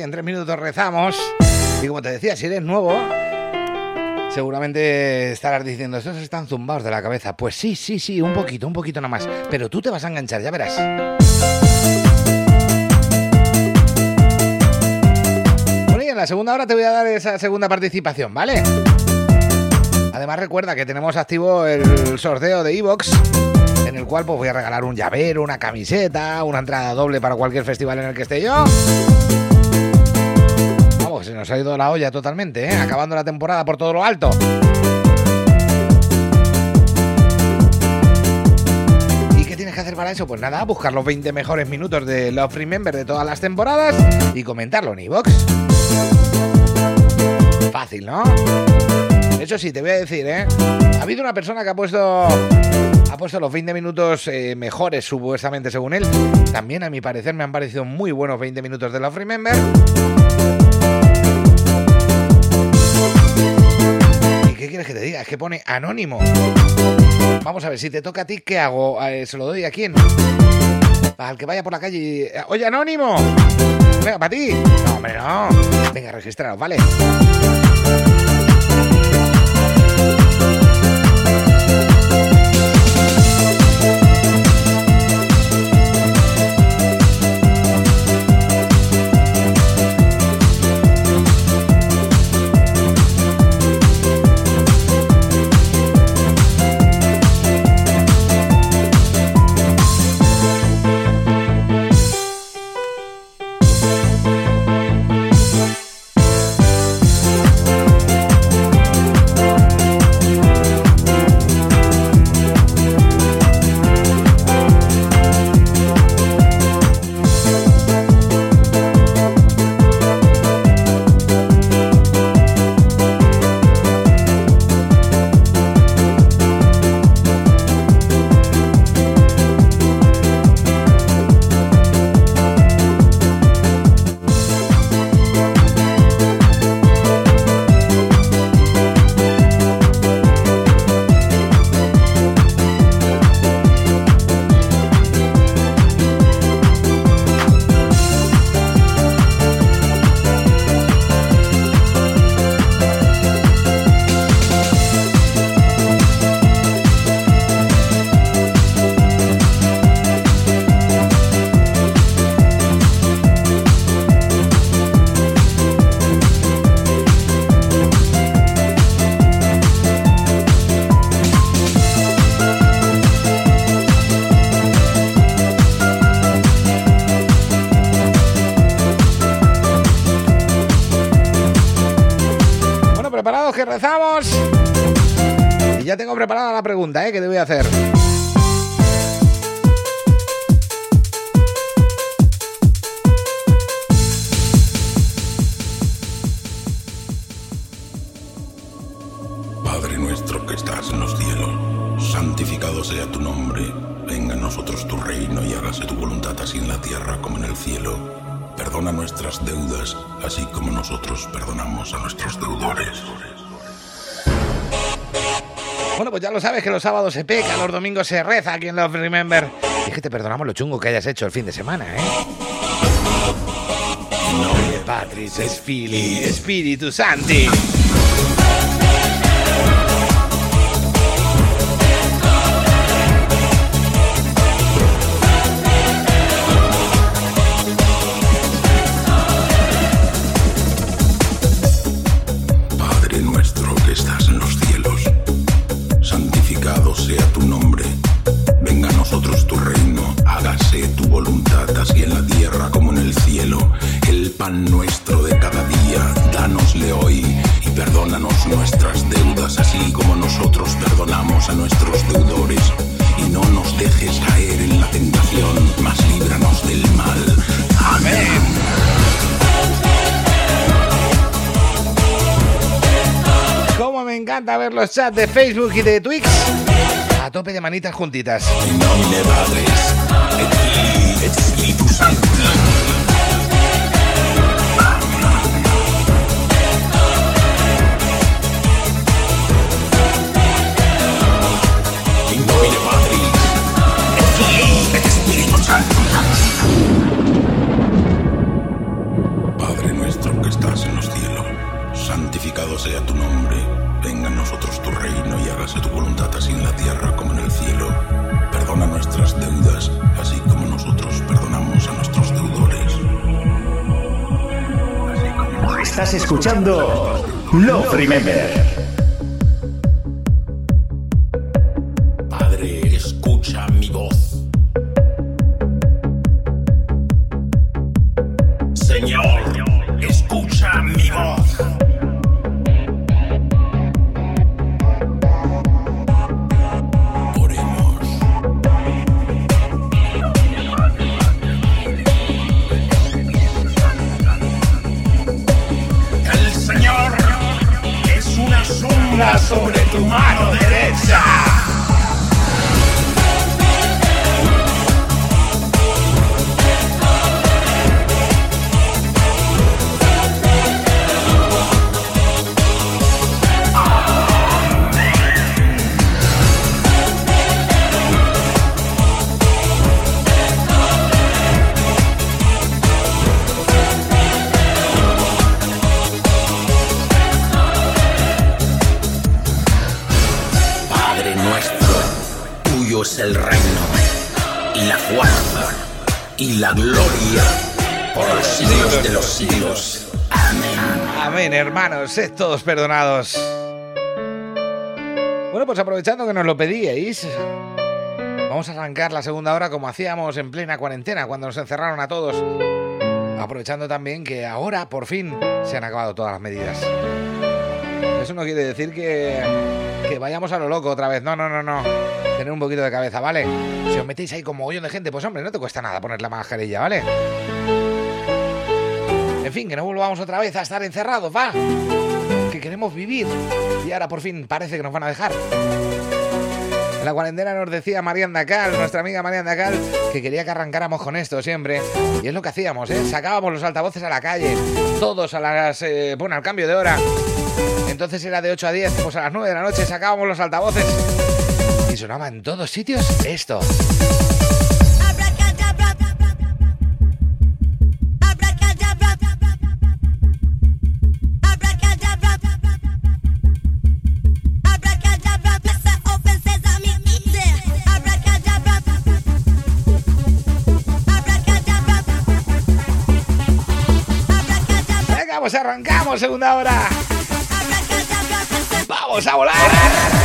[0.03, 1.17] En tres minutos rezamos.
[1.81, 2.93] Y como te decía, si eres nuevo,
[4.29, 7.37] seguramente estarás diciendo, estos están zumbados de la cabeza.
[7.37, 9.27] Pues sí, sí, sí, un poquito, un poquito nomás.
[9.49, 10.75] Pero tú te vas a enganchar, ya verás.
[15.87, 18.63] Bueno, y en la segunda hora te voy a dar esa segunda participación, ¿vale?
[20.13, 23.11] Además recuerda que tenemos activo el sorteo de Evox,
[23.87, 27.35] en el cual pues voy a regalar un llavero, una camiseta, una entrada doble para
[27.35, 28.65] cualquier festival en el que esté yo.
[31.25, 32.75] Se nos ha ido la olla totalmente, ¿eh?
[32.75, 34.29] Acabando la temporada por todo lo alto.
[39.35, 40.27] ¿Y qué tienes que hacer para eso?
[40.27, 43.95] Pues nada, buscar los 20 mejores minutos de Love Remember de todas las temporadas
[44.35, 45.47] y comentarlo en Evox.
[47.71, 48.21] Fácil, ¿no?
[49.39, 50.45] Eso sí, te voy a decir, ¿eh?
[50.99, 55.71] Ha habido una persona que ha puesto ha puesto los 20 minutos eh, mejores, supuestamente,
[55.71, 56.05] según él.
[56.51, 59.55] También, a mi parecer, me han parecido muy buenos 20 minutos de Love Remember.
[64.75, 65.21] Quieres que te diga?
[65.21, 66.19] Es que pone anónimo.
[67.43, 69.01] Vamos a ver, si te toca a ti, ¿qué hago?
[69.01, 69.93] Eh, ¿Se lo doy a quién?
[71.17, 72.27] Al que vaya por la calle y...
[72.49, 73.15] Oye, anónimo.
[74.03, 74.51] Venga, para ti.
[74.85, 75.47] No, hombre, no.
[75.93, 76.75] Venga, registraros, ¿vale?
[186.15, 187.11] Preparada la pregunta, ¿eh?
[187.11, 187.94] Que te voy a hacer.
[216.85, 219.49] Sábados se peca, los domingos se reza aquí en Love Remember.
[219.87, 221.99] Y es que te perdonamos lo chungo que hayas hecho el fin de semana, ¿eh?
[224.31, 227.49] Nombre Patris, Espíritu Santi.
[274.85, 276.27] Los chats de Facebook y de Twix.
[277.23, 278.45] A tope de manitas juntitas.
[315.95, 318.74] Estás escuchando Love Remember.
[392.15, 393.37] Todos perdonados.
[395.51, 397.27] Bueno, pues aprovechando que nos lo pedíais,
[398.49, 402.07] vamos a arrancar la segunda hora como hacíamos en plena cuarentena, cuando nos encerraron a
[402.07, 402.41] todos.
[403.37, 406.81] Aprovechando también que ahora, por fin, se han acabado todas las medidas.
[408.21, 409.43] Eso no quiere decir que,
[410.07, 411.21] que vayamos a lo loco otra vez.
[411.21, 411.83] No, no, no, no.
[412.37, 413.45] Tener un poquito de cabeza, ¿vale?
[413.91, 416.21] Si os metéis ahí como mogollón de gente, pues hombre, no te cuesta nada poner
[416.21, 417.03] la mascarilla, ¿vale?
[419.43, 421.51] En fin, que no volvamos otra vez a estar encerrados, va.
[422.55, 423.27] Que queremos vivir.
[423.85, 425.33] Y ahora por fin parece que nos van a dejar.
[426.99, 429.77] En la cuarentena nos decía Marian Dacal, nuestra amiga Marian Dacal,
[430.13, 431.81] que quería que arrancáramos con esto siempre.
[432.23, 433.05] Y es lo que hacíamos, ¿eh?
[433.09, 434.55] Sacábamos los altavoces a la calle,
[435.01, 435.81] todos a las.
[435.81, 436.97] eh, bueno, al cambio de hora.
[437.89, 440.39] Entonces era de 8 a 10, pues a las 9 de la noche sacábamos los
[440.39, 440.85] altavoces.
[441.91, 443.59] Y sonaba en todos sitios esto.
[465.53, 466.89] Arrancamos segunda hora.
[468.87, 470.24] Vamos a volar.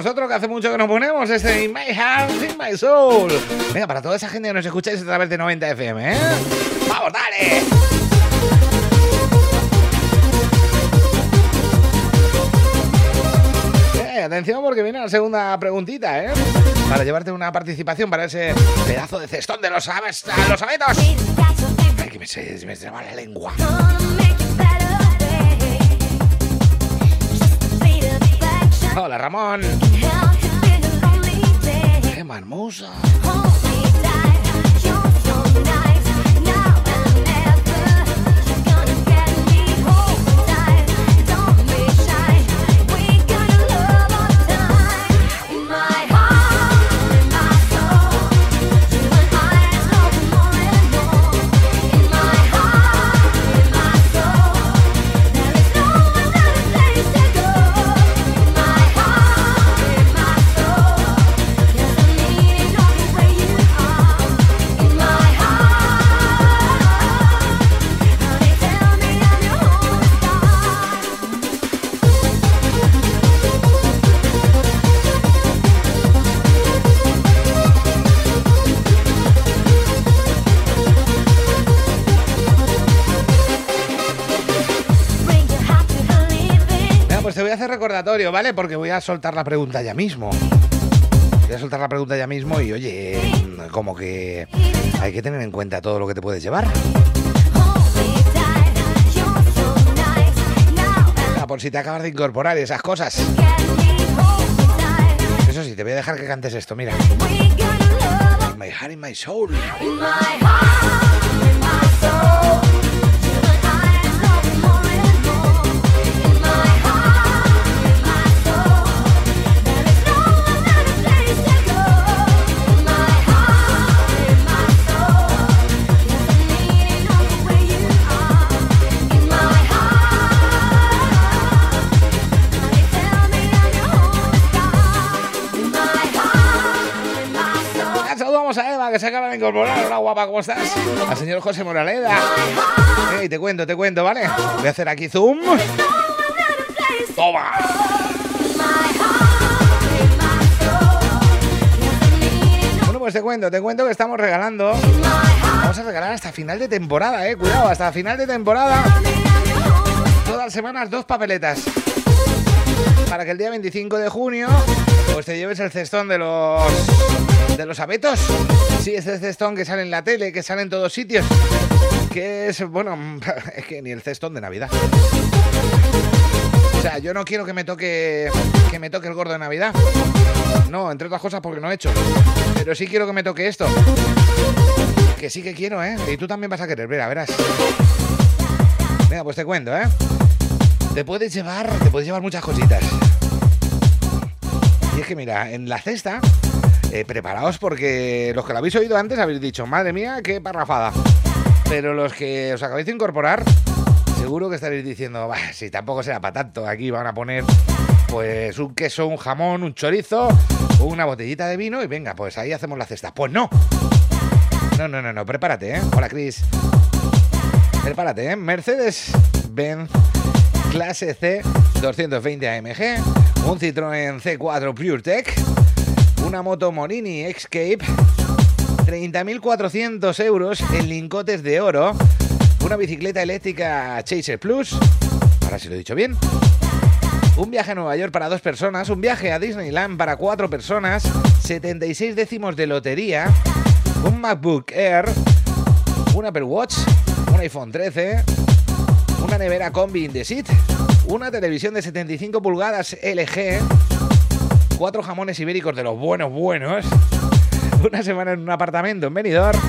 [0.00, 3.30] Venga, vosotros que hace mucho que nos ponemos este In My Heart, In My Soul.
[3.74, 6.18] Venga, para toda esa gente que nos escucháis a través de 90 FM, ¿eh?
[6.88, 7.62] ¡Vamos, dale!
[14.16, 16.32] Eh, atención porque viene la segunda preguntita, ¿eh?
[16.88, 18.54] Para llevarte una participación para ese
[18.86, 20.96] pedazo de cestón de los aves, los abetos.
[20.98, 23.52] Ay, que me, se, me traba la lengua.
[29.02, 29.62] Hola, Ramón.
[32.02, 32.92] Qué hermosa.
[88.02, 88.54] ¿Vale?
[88.54, 90.30] Porque voy a soltar la pregunta ya mismo.
[91.46, 93.20] Voy a soltar la pregunta ya mismo y oye,
[93.70, 94.48] como que
[95.00, 96.66] hay que tener en cuenta todo lo que te puedes llevar.
[101.38, 103.18] Ah, por si te acabas de incorporar y esas cosas.
[105.48, 106.94] Eso sí, te voy a dejar que cantes esto, mira.
[108.56, 109.50] My heart, in my soul.
[138.90, 139.86] Que se acaba de incorporar.
[139.86, 140.58] Hola guapa, ¿cómo estás?
[141.08, 142.18] Al señor José Moraleda.
[143.20, 144.22] Ey, te cuento, te cuento, ¿vale?
[144.58, 145.38] Voy a hacer aquí zoom.
[147.14, 147.52] Toma.
[152.84, 154.72] Bueno, pues te cuento, te cuento que estamos regalando.
[155.62, 157.36] Vamos a regalar hasta final de temporada, eh.
[157.36, 158.82] Cuidado, hasta final de temporada.
[160.26, 161.60] Todas semanas dos papeletas.
[163.08, 164.48] Para que el día 25 de junio
[165.12, 166.62] pues te lleves el cestón de los
[167.56, 168.18] de los abetos.
[168.82, 171.26] Sí, ese cestón que sale en la tele, que sale en todos sitios.
[172.10, 172.96] Que es, bueno,
[173.56, 174.70] es que ni el cestón de Navidad.
[176.78, 178.30] O sea, yo no quiero que me toque
[178.70, 179.74] que me toque el gordo de Navidad.
[180.70, 181.90] No, entre otras cosas porque no he hecho.
[182.54, 183.66] Pero sí quiero que me toque esto.
[185.18, 185.96] Que sí que quiero, ¿eh?
[186.10, 187.28] Y tú también vas a querer, verá, verás.
[189.10, 189.86] Venga, pues te cuento, ¿eh?
[190.94, 192.82] Te puedes llevar, te puedes llevar muchas cositas.
[194.96, 196.20] Y es que mira, en la cesta,
[196.92, 200.92] eh, preparaos porque los que lo habéis oído antes habéis dicho, madre mía, qué parrafada.
[201.68, 203.44] Pero los que os acabáis de incorporar,
[204.18, 207.44] seguro que estaréis diciendo, si tampoco será para tanto, aquí van a poner
[208.08, 210.28] pues un queso, un jamón, un chorizo,
[210.80, 213.14] una botellita de vino y venga, pues ahí hacemos la cesta.
[213.14, 213.48] Pues no.
[214.78, 215.80] No, no, no, no, prepárate, ¿eh?
[215.96, 216.42] Hola, Chris.
[217.84, 218.36] Prepárate, ¿eh?
[218.36, 219.12] Mercedes
[219.50, 219.90] Benz
[220.70, 221.42] clase C
[221.80, 225.34] 220 AMG, un Citroën C4 PureTech,
[226.30, 227.78] una moto Morini Escape,
[228.86, 231.90] 30.400 euros en lingotes de oro,
[232.64, 234.76] una bicicleta eléctrica Chaser Plus,
[235.42, 236.16] ahora sí lo he dicho bien,
[237.36, 241.02] un viaje a Nueva York para dos personas, un viaje a Disneyland para cuatro personas,
[241.42, 243.26] 76 décimos de lotería,
[244.04, 245.06] un MacBook Air,
[246.14, 246.76] un Apple Watch,
[247.34, 248.22] un iPhone 13,
[249.24, 250.46] una nevera combi Indesit,
[251.08, 253.89] una televisión de 75 pulgadas LG,
[254.80, 256.86] cuatro jamones ibéricos de los buenos buenos,
[257.86, 259.60] una semana en un apartamento en Benidorm,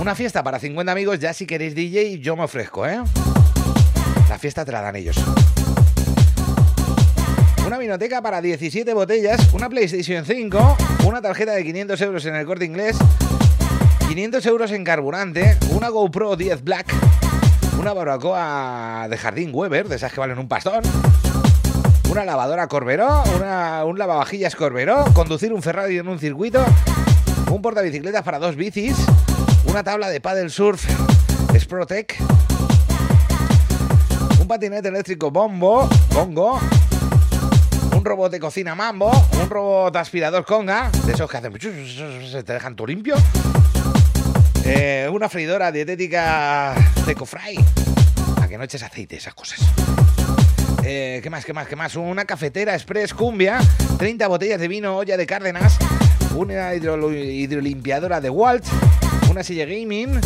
[0.00, 2.98] una fiesta para 50 amigos, ya si queréis DJ yo me ofrezco, ¿eh?
[4.30, 5.18] La fiesta te la dan ellos.
[7.66, 12.46] Una vinoteca para 17 botellas, una PlayStation 5, una tarjeta de 500 euros en el
[12.46, 12.96] corte inglés,
[14.08, 16.86] 500 euros en carburante, una GoPro 10 Black,
[17.78, 20.82] una barbacoa de jardín Weber, de esas que valen un pastón,
[22.10, 26.64] una lavadora Corberó, una, un lavavajillas Corberó, conducir un Ferrari en un circuito,
[27.50, 28.96] un portabicicletas para dos bicis,
[29.66, 30.84] una tabla de paddle surf
[31.56, 32.16] Sprotec,
[34.40, 36.58] un patinete eléctrico Bombo, Bongo,
[37.96, 42.52] un robot de cocina Mambo, un robot aspirador Conga, de esos que hacen se te
[42.52, 43.14] dejan todo limpio,
[44.64, 46.74] eh, una freidora dietética
[47.06, 47.56] de Cofray,
[48.42, 49.60] a que no eches aceite, esas cosas.
[50.92, 51.94] Eh, ¿Qué más, qué más, qué más?
[51.94, 53.60] Una cafetera express cumbia,
[53.96, 55.78] 30 botellas de vino, olla de Cárdenas,
[56.34, 58.64] una hidro- hidrolimpiadora de Walt,
[59.30, 60.20] una silla gaming,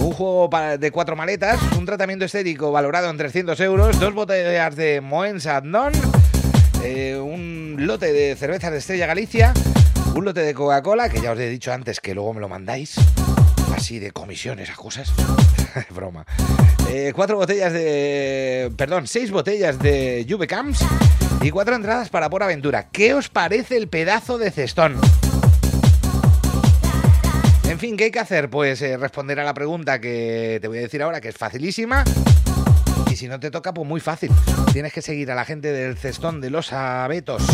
[0.00, 5.00] un juego de cuatro maletas, un tratamiento estético valorado en 300 euros, dos botellas de
[5.00, 5.92] Moen Sandón,
[6.82, 9.54] eh, un lote de cervezas de Estrella Galicia,
[10.16, 12.96] un lote de Coca-Cola, que ya os he dicho antes que luego me lo mandáis,
[13.78, 15.12] así de comisión, esas cosas.
[15.90, 16.26] Broma.
[16.90, 18.72] Eh, cuatro botellas de.
[18.76, 20.80] Perdón, seis botellas de Juve Camps
[21.40, 22.88] y cuatro entradas para Por Aventura.
[22.90, 24.96] ¿Qué os parece el pedazo de cestón?
[27.68, 28.50] En fin, ¿qué hay que hacer?
[28.50, 32.02] Pues eh, responder a la pregunta que te voy a decir ahora, que es facilísima.
[33.08, 34.32] Y si no te toca, pues muy fácil.
[34.72, 37.44] Tienes que seguir a la gente del cestón de los abetos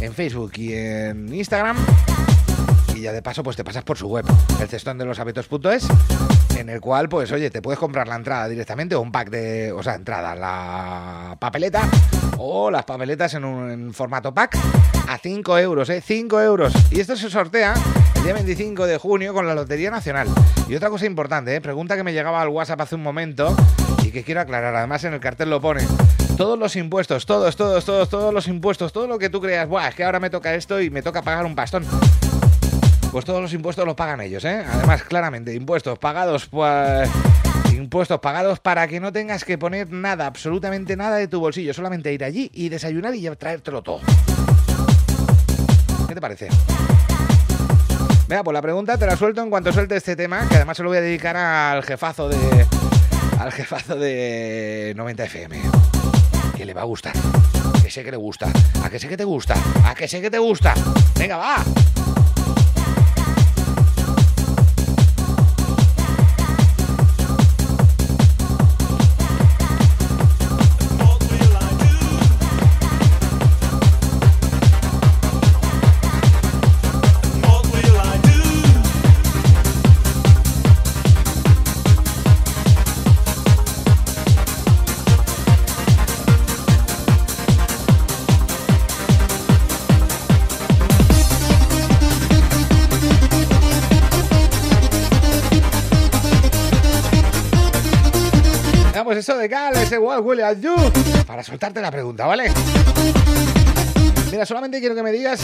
[0.00, 1.76] en Facebook y en Instagram.
[2.96, 4.24] Y ya de paso, pues te pasas por su web,
[4.58, 5.86] el cestón de los abetos.es,
[6.56, 9.70] en el cual, pues oye, te puedes comprar la entrada directamente o un pack de.
[9.72, 11.82] O sea, entrada, la papeleta
[12.38, 14.56] o las papeletas en un formato pack
[15.08, 16.00] a 5 euros, ¿eh?
[16.00, 16.72] 5 euros.
[16.90, 17.74] Y esto se sortea
[18.14, 20.28] el día 25 de junio con la Lotería Nacional.
[20.66, 21.60] Y otra cosa importante, ¿eh?
[21.60, 23.54] Pregunta que me llegaba al WhatsApp hace un momento
[24.02, 25.86] y que quiero aclarar, además en el cartel lo pone.
[26.38, 29.88] Todos los impuestos, todos, todos, todos, todos los impuestos, todo lo que tú creas, Buah,
[29.88, 31.84] es que ahora me toca esto y me toca pagar un pastón.
[33.16, 34.62] Pues todos los impuestos los pagan ellos, ¿eh?
[34.70, 37.08] Además, claramente, impuestos pagados, pues...
[37.72, 42.12] Impuestos pagados para que no tengas que poner nada, absolutamente nada de tu bolsillo, solamente
[42.12, 44.02] ir allí y desayunar y traértelo todo.
[46.06, 46.48] ¿Qué te parece?
[48.28, 50.82] Venga, pues la pregunta te la suelto en cuanto suelte este tema, que además se
[50.82, 52.66] lo voy a dedicar al jefazo de.
[53.38, 55.62] al jefazo de 90 FM.
[56.54, 57.14] Que le va a gustar.
[57.82, 58.52] Que sé que le gusta.
[58.84, 59.54] A que sé que te gusta.
[59.86, 60.74] A que sé que te gusta.
[61.18, 61.64] Venga, va.
[99.26, 100.76] Eso de Gal, ese What Will I Do?
[101.26, 102.52] Para soltarte la pregunta, ¿vale?
[104.30, 105.40] Mira, solamente quiero que me digas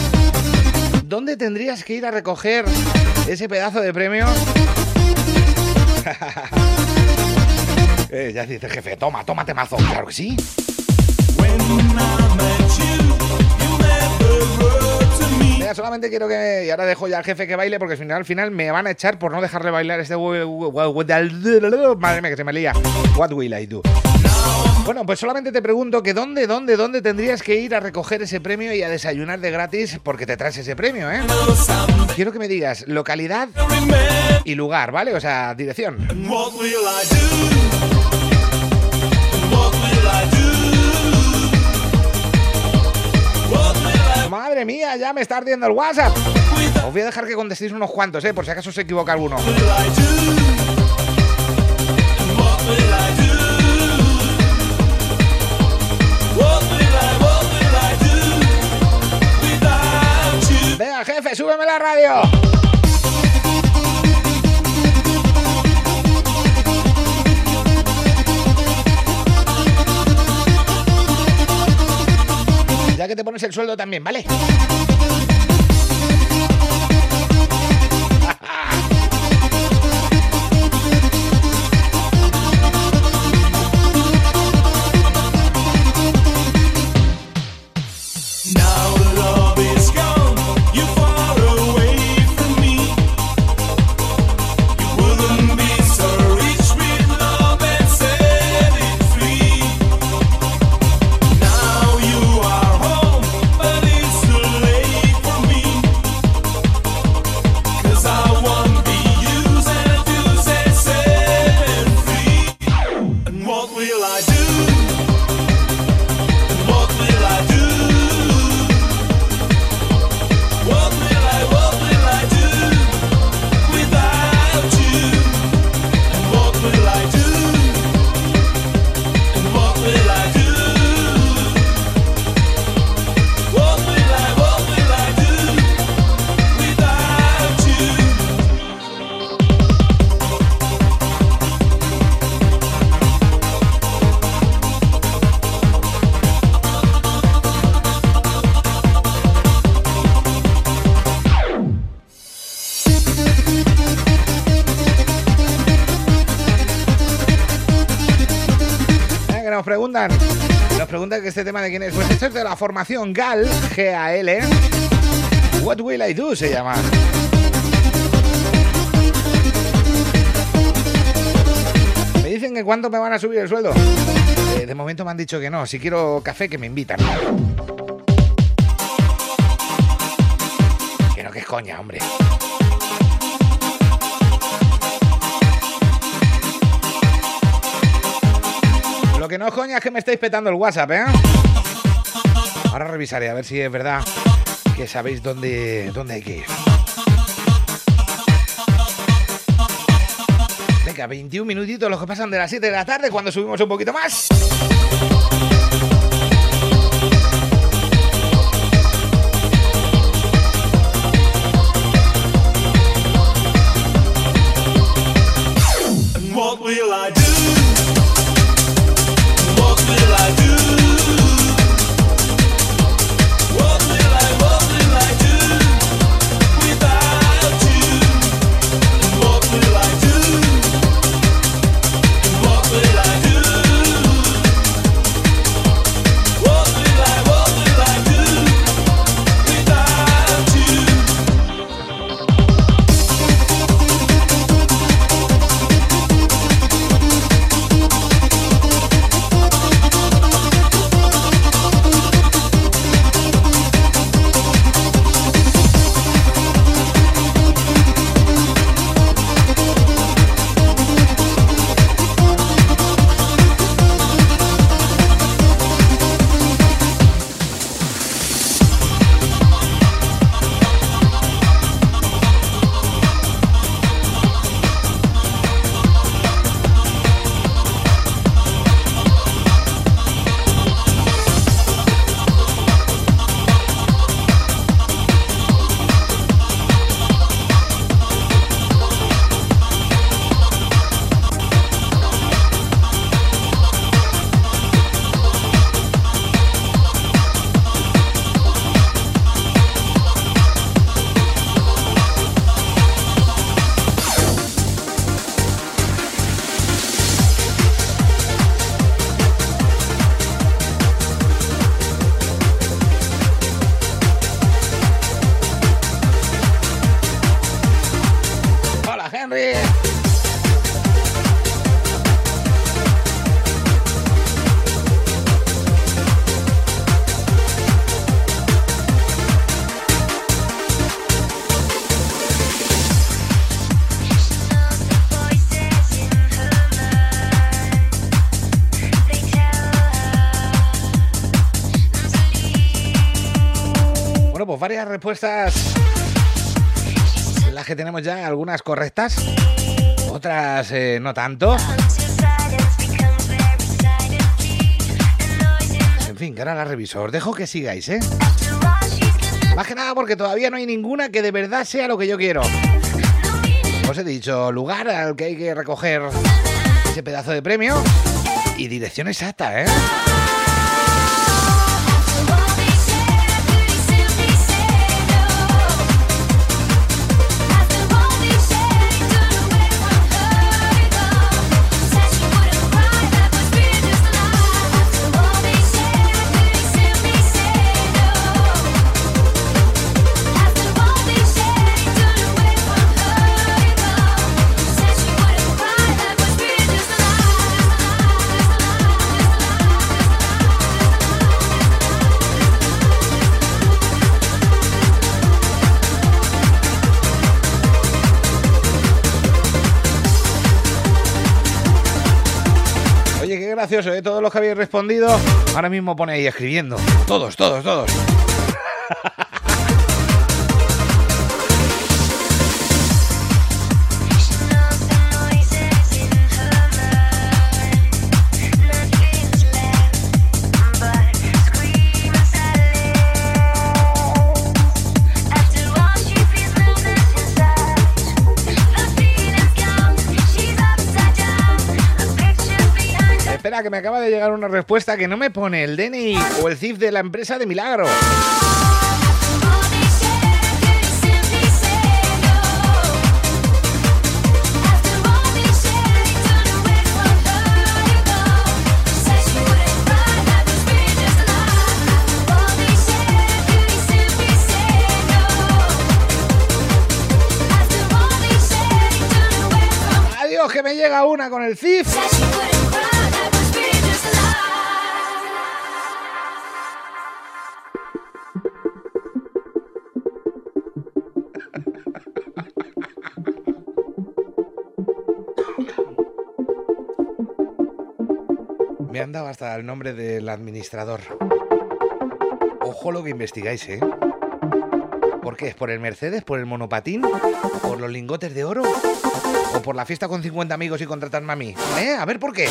[1.03, 2.63] dónde tendrías que ir a recoger
[3.27, 4.25] ese pedazo de premio.
[8.09, 9.75] eh, ya dice jefe, toma, tómate mazo.
[9.75, 10.37] Claro que sí.
[15.73, 16.65] Solamente quiero que.
[16.65, 18.87] Y ahora dejo ya al jefe que baile porque al final, al final me van
[18.87, 20.15] a echar por no dejarle bailar este.
[20.15, 22.73] Madre mía, que se me lía.
[23.15, 23.81] What will I do?
[24.85, 28.41] Bueno, pues solamente te pregunto que dónde, dónde, dónde tendrías que ir a recoger ese
[28.41, 31.21] premio y a desayunar de gratis porque te traes ese premio, ¿eh?
[32.15, 33.47] Quiero que me digas localidad
[34.43, 35.15] y lugar, ¿vale?
[35.15, 36.05] O sea, dirección.
[44.33, 46.11] Madre mía, ya me está ardiendo el WhatsApp.
[46.83, 48.33] Os voy a dejar que contestéis unos cuantos, ¿eh?
[48.33, 49.37] Por si acaso se equivoca alguno.
[60.79, 62.72] Venga, jefe, súbeme la radio.
[73.03, 74.23] Ya que te pones el sueldo también, ¿vale?
[161.21, 161.93] Que este tema de quién es.
[161.93, 164.39] Pues esto es de la formación GAL, G-A-L.
[165.61, 166.75] What will I do se llama.
[172.23, 173.73] Me dicen que cuánto me van a subir el sueldo.
[174.59, 175.67] Eh, de momento me han dicho que no.
[175.67, 176.97] Si quiero café, que me invitan.
[189.43, 191.03] No es coña es que me estáis petando el WhatsApp, ¿eh?
[192.71, 194.01] Ahora revisaré a ver si es verdad
[194.77, 196.45] que sabéis dónde, dónde hay que ir.
[200.85, 203.67] Venga, 21 minutitos los que pasan de las 7 de la tarde cuando subimos un
[203.67, 204.32] poquito más.
[344.63, 345.73] Varias respuestas.
[347.51, 349.17] Las que tenemos ya, algunas correctas,
[350.09, 351.57] otras eh, no tanto.
[356.07, 357.03] En fin, que ahora la reviso.
[357.03, 357.99] Os dejo que sigáis, ¿eh?
[359.53, 362.17] Más que nada porque todavía no hay ninguna que de verdad sea lo que yo
[362.17, 362.41] quiero.
[363.89, 366.03] Os he dicho lugar al que hay que recoger
[366.89, 367.75] ese pedazo de premio
[368.55, 369.65] y dirección exacta, ¿eh?
[413.73, 414.01] Gracioso, ¿eh?
[414.03, 415.07] Todos los que habéis respondido,
[415.55, 416.75] ahora mismo pone ahí escribiendo.
[417.07, 417.89] Todos, todos, todos.
[443.73, 446.77] Me acaba de llegar una respuesta que no me pone el DNI o el CIF
[446.77, 447.87] de la empresa de Milagro.
[470.51, 471.87] Que me llega una con el CIF.
[489.03, 491.01] Han hasta el nombre del administrador.
[492.61, 493.79] Ojo lo que investigáis, ¿eh?
[495.21, 495.49] ¿Por qué?
[495.49, 496.23] ¿Es por el Mercedes?
[496.23, 497.01] ¿Por el monopatín?
[497.61, 498.63] ¿Por los lingotes de oro?
[499.55, 501.53] ¿O por la fiesta con 50 amigos y contratarme a mí?
[501.79, 501.95] ¿Eh?
[501.99, 502.47] A ver por qué.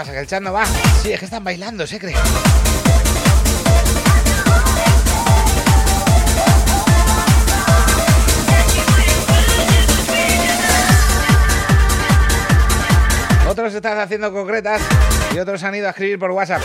[0.00, 0.12] Pasa?
[0.12, 0.64] ¿Que el chat no va?
[1.02, 2.14] Sí, es que están bailando, Secre.
[13.46, 14.80] Otros están haciendo concretas
[15.34, 16.62] y otros han ido a escribir por WhatsApp.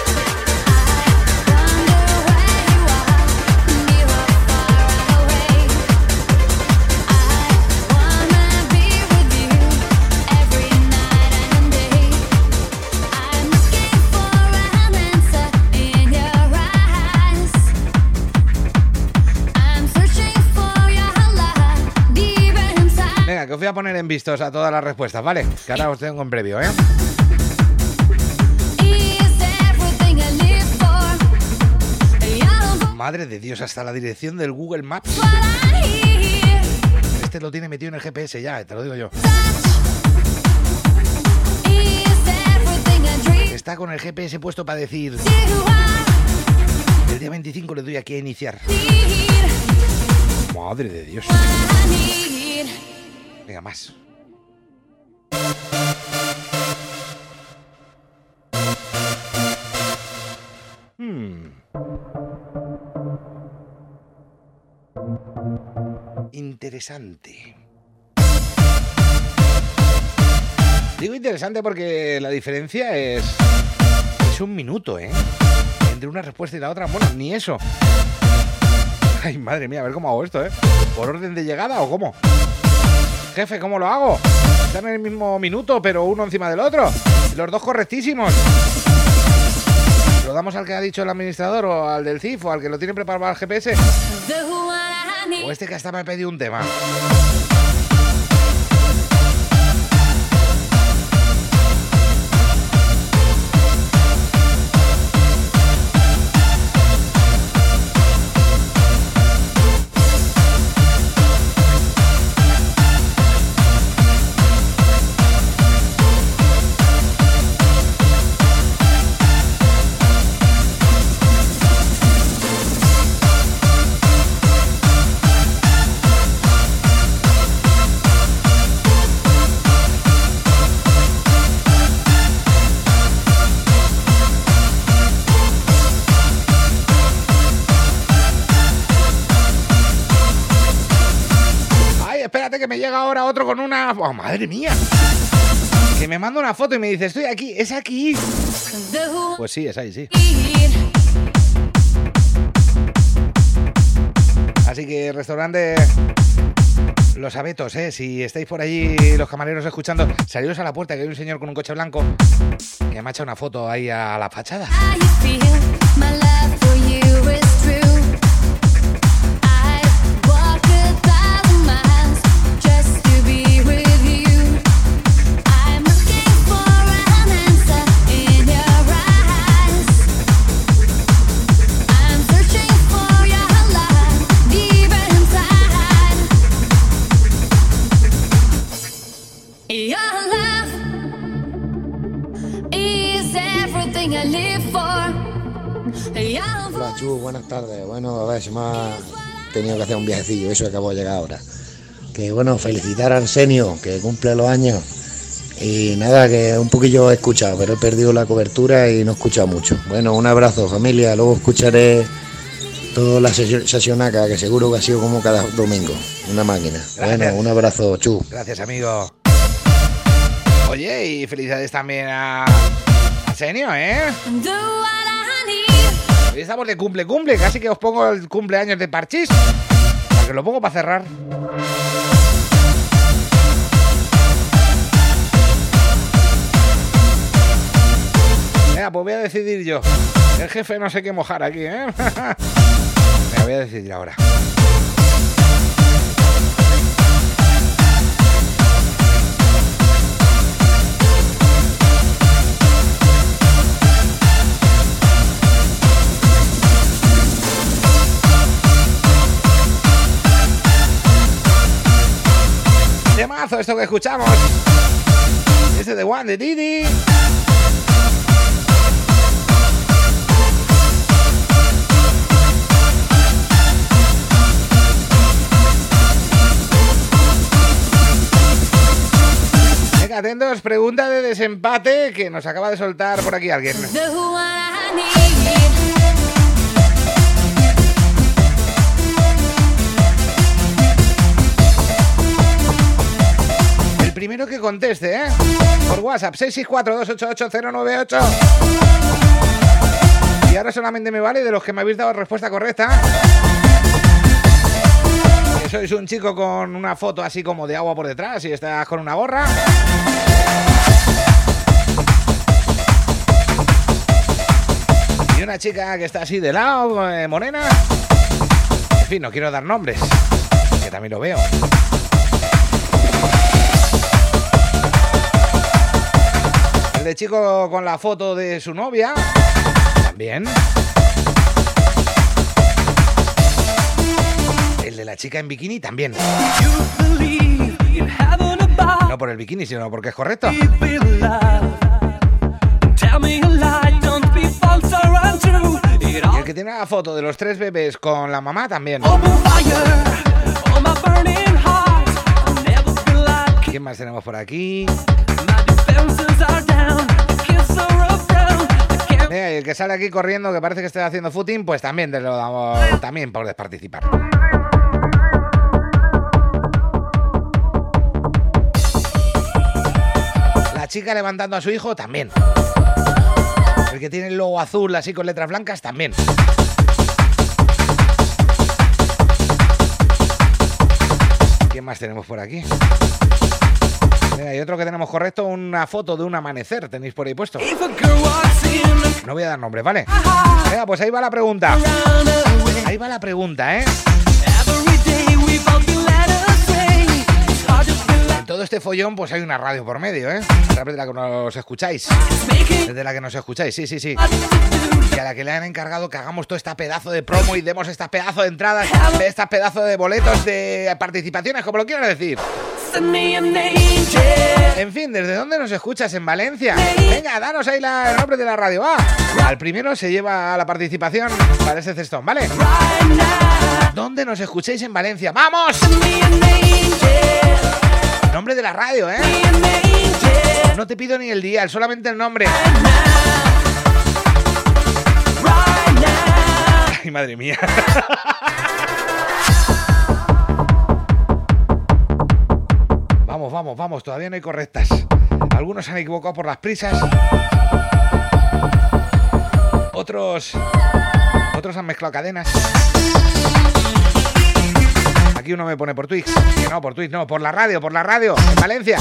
[23.76, 25.46] Poner en vistos a todas las respuestas, ¿vale?
[25.66, 26.68] Que ahora os tengo en previo, ¿eh?
[32.96, 35.20] Madre de Dios, hasta la dirección del Google Maps.
[37.22, 39.10] Este lo tiene metido en el GPS ya, te lo digo yo.
[43.54, 45.18] Está con el GPS puesto para decir.
[47.12, 48.60] El día 25 le doy aquí a iniciar.
[50.56, 51.26] Madre de Dios.
[53.48, 53.94] Venga, más.
[60.98, 61.50] Hmm.
[66.32, 67.56] Interesante.
[71.00, 73.24] Digo interesante porque la diferencia es.
[74.32, 75.12] Es un minuto, ¿eh?
[75.92, 76.88] Entre una respuesta y la otra.
[76.88, 77.58] Bueno, ni eso.
[79.24, 80.50] Ay, madre mía, a ver cómo hago esto, ¿eh?
[80.96, 82.14] ¿Por orden de llegada o cómo?
[83.36, 84.18] Jefe, ¿cómo lo hago?
[84.66, 86.90] Están en el mismo minuto, pero uno encima del otro.
[87.36, 88.34] Los dos correctísimos.
[90.26, 92.70] ¿Lo damos al que ha dicho el administrador o al del CIF o al que
[92.70, 93.74] lo tiene preparado para el GPS?
[95.44, 96.62] O este que hasta me ha pedido un tema.
[143.26, 143.92] Otro con una...
[143.92, 144.72] ¡Oh, madre mía!
[146.00, 148.16] Que me manda una foto y me dice, estoy aquí, es aquí.
[149.38, 150.08] Pues sí, es ahí, sí.
[154.68, 155.76] Así que restaurante
[157.16, 157.92] Los Abetos, ¿eh?
[157.92, 161.40] Si estáis por allí, los camareros escuchando, saliros a la puerta que hay un señor
[161.40, 162.04] con un coche blanco
[162.92, 164.68] que me ha hecho una foto ahí a la fachada.
[197.14, 197.86] Buenas tardes.
[197.86, 198.98] Bueno, a ver, se me ha
[199.54, 201.40] tenido que hacer un viajecillo, eso acabo de llegar ahora.
[202.14, 204.82] Que bueno, felicitar a Arsenio, que cumple los años.
[205.62, 209.16] Y nada, que un poquillo he escuchado, pero he perdido la cobertura y no he
[209.16, 209.78] escuchado mucho.
[209.88, 211.16] Bueno, un abrazo, familia.
[211.16, 212.06] Luego escucharé
[212.94, 215.94] toda la sesio- sesionaca, que seguro que ha sido como cada domingo.
[216.32, 216.84] Una máquina.
[216.98, 218.24] Bueno, un abrazo, Chu.
[218.30, 219.10] Gracias, amigo.
[220.70, 222.46] Oye, y felicidades también a
[223.28, 224.02] Arsenio, ¿eh?
[226.42, 227.38] Estamos de cumple, cumple.
[227.38, 229.30] Casi que os pongo el cumpleaños de Parchís.
[230.10, 231.04] Para que lo pongo para cerrar.
[238.76, 239.80] Venga, pues voy a decidir yo.
[240.40, 241.86] El jefe no sé qué mojar aquí, ¿eh?
[241.98, 244.16] Venga, voy a decidir ahora.
[263.36, 264.30] Temazo esto que escuchamos.
[265.78, 266.84] Este de One de Didi.
[280.00, 283.76] Venga, atentos, pregunta de desempate que nos acaba de soltar por aquí alguien.
[294.16, 295.28] Primero que conteste, ¿eh?
[295.90, 298.20] Por WhatsApp, 664-288-098.
[300.52, 303.02] Y ahora solamente me vale de los que me habéis dado respuesta correcta.
[305.62, 308.88] Que sois un chico con una foto así como de agua por detrás y estás
[308.88, 309.46] con una gorra.
[315.38, 317.68] Y una chica que está así de lado, eh, morena.
[319.02, 320.00] En fin, no quiero dar nombres,
[320.82, 321.38] que también lo veo.
[327.06, 329.14] El de chico con la foto de su novia.
[330.08, 330.44] También.
[335.06, 336.16] la chica en bikini también.
[339.08, 340.52] No por el bikini, sino porque es correcto.
[340.52, 340.62] Y
[346.38, 349.04] el que tiene la foto de los tres bebés con la mamá también.
[353.64, 354.88] ¿Quién más tenemos por aquí?
[359.36, 362.22] Y el que sale aquí corriendo, que parece que está haciendo footing, pues también te
[362.22, 364.04] lo damos, también puedes participar.
[370.74, 372.30] La chica levantando a su hijo, también.
[373.92, 376.14] El que tiene el logo azul así con letras blancas, también.
[381.72, 382.64] ¿Quién más tenemos por aquí?
[384.40, 387.60] Hay otro que tenemos correcto, una foto de un amanecer, tenéis por ahí puesto.
[389.26, 390.06] No voy a dar nombres, ¿vale?
[390.70, 391.78] Venga, pues ahí va la pregunta.
[392.86, 393.86] Ahí va la pregunta, ¿eh?
[398.40, 400.42] En todo este follón, pues hay una radio por medio, ¿eh?
[400.70, 402.08] A través de la que nos escucháis.
[402.88, 404.16] Desde la que nos escucháis, sí, sí, sí.
[405.16, 407.62] Y a la que le han encargado que hagamos todo este pedazo de promo y
[407.62, 408.88] demos este pedazo de entradas,
[409.22, 412.38] este pedazo de boletos de participaciones, como lo quieras decir.
[414.78, 416.14] En fin, ¿desde dónde nos escuchas?
[416.14, 416.76] ¿En Valencia?
[416.98, 418.98] Venga, danos ahí la- el nombre de la radio, va.
[419.48, 421.30] Al primero se lleva la participación
[421.66, 422.48] para ese cestón, ¿vale?
[423.94, 425.32] ¿Dónde nos escucháis en Valencia?
[425.32, 425.78] ¡Vamos!
[428.34, 429.18] Nombre de la radio, ¿eh?
[430.76, 432.46] No te pido ni el día, solamente el nombre.
[437.04, 437.58] Ay, madre mía.
[443.36, 444.88] Vamos, vamos, vamos, todavía no hay correctas.
[445.58, 446.98] Algunos se han equivocado por las prisas.
[449.92, 450.54] Otros.
[451.58, 452.48] Otros han mezclado cadenas.
[455.36, 456.30] Aquí uno me pone por Twitch.
[456.70, 459.00] No, por Twitch, no, por la radio, por la radio, en Valencia.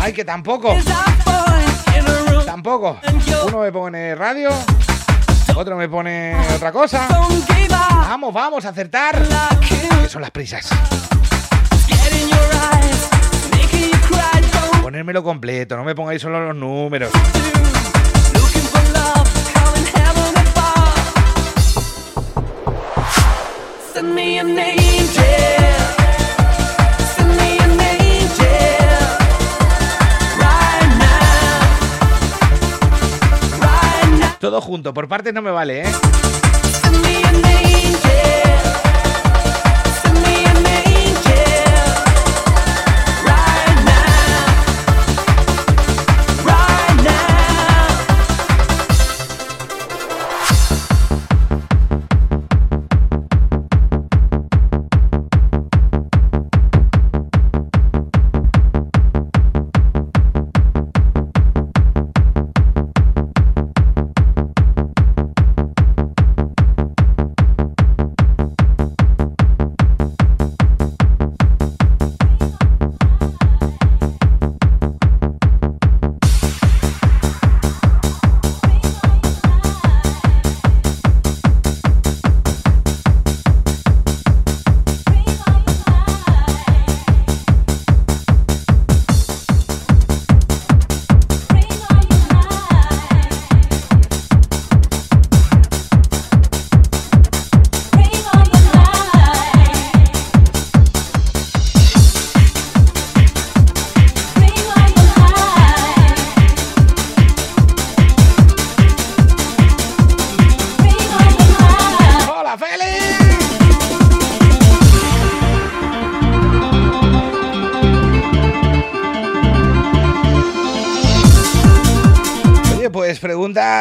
[0.00, 0.74] Ay, que tampoco.
[2.46, 2.98] Tampoco.
[3.46, 4.48] Uno me pone radio,
[5.56, 7.06] otro me pone otra cosa.
[7.68, 9.22] Vamos, vamos a acertar.
[9.60, 10.68] Que son las prisas.
[14.82, 17.10] Ponérmelo completo, no me pongáis solo los números.
[23.92, 24.89] Send me an angel.
[34.40, 35.92] Todo junto, por partes no me vale, ¿eh?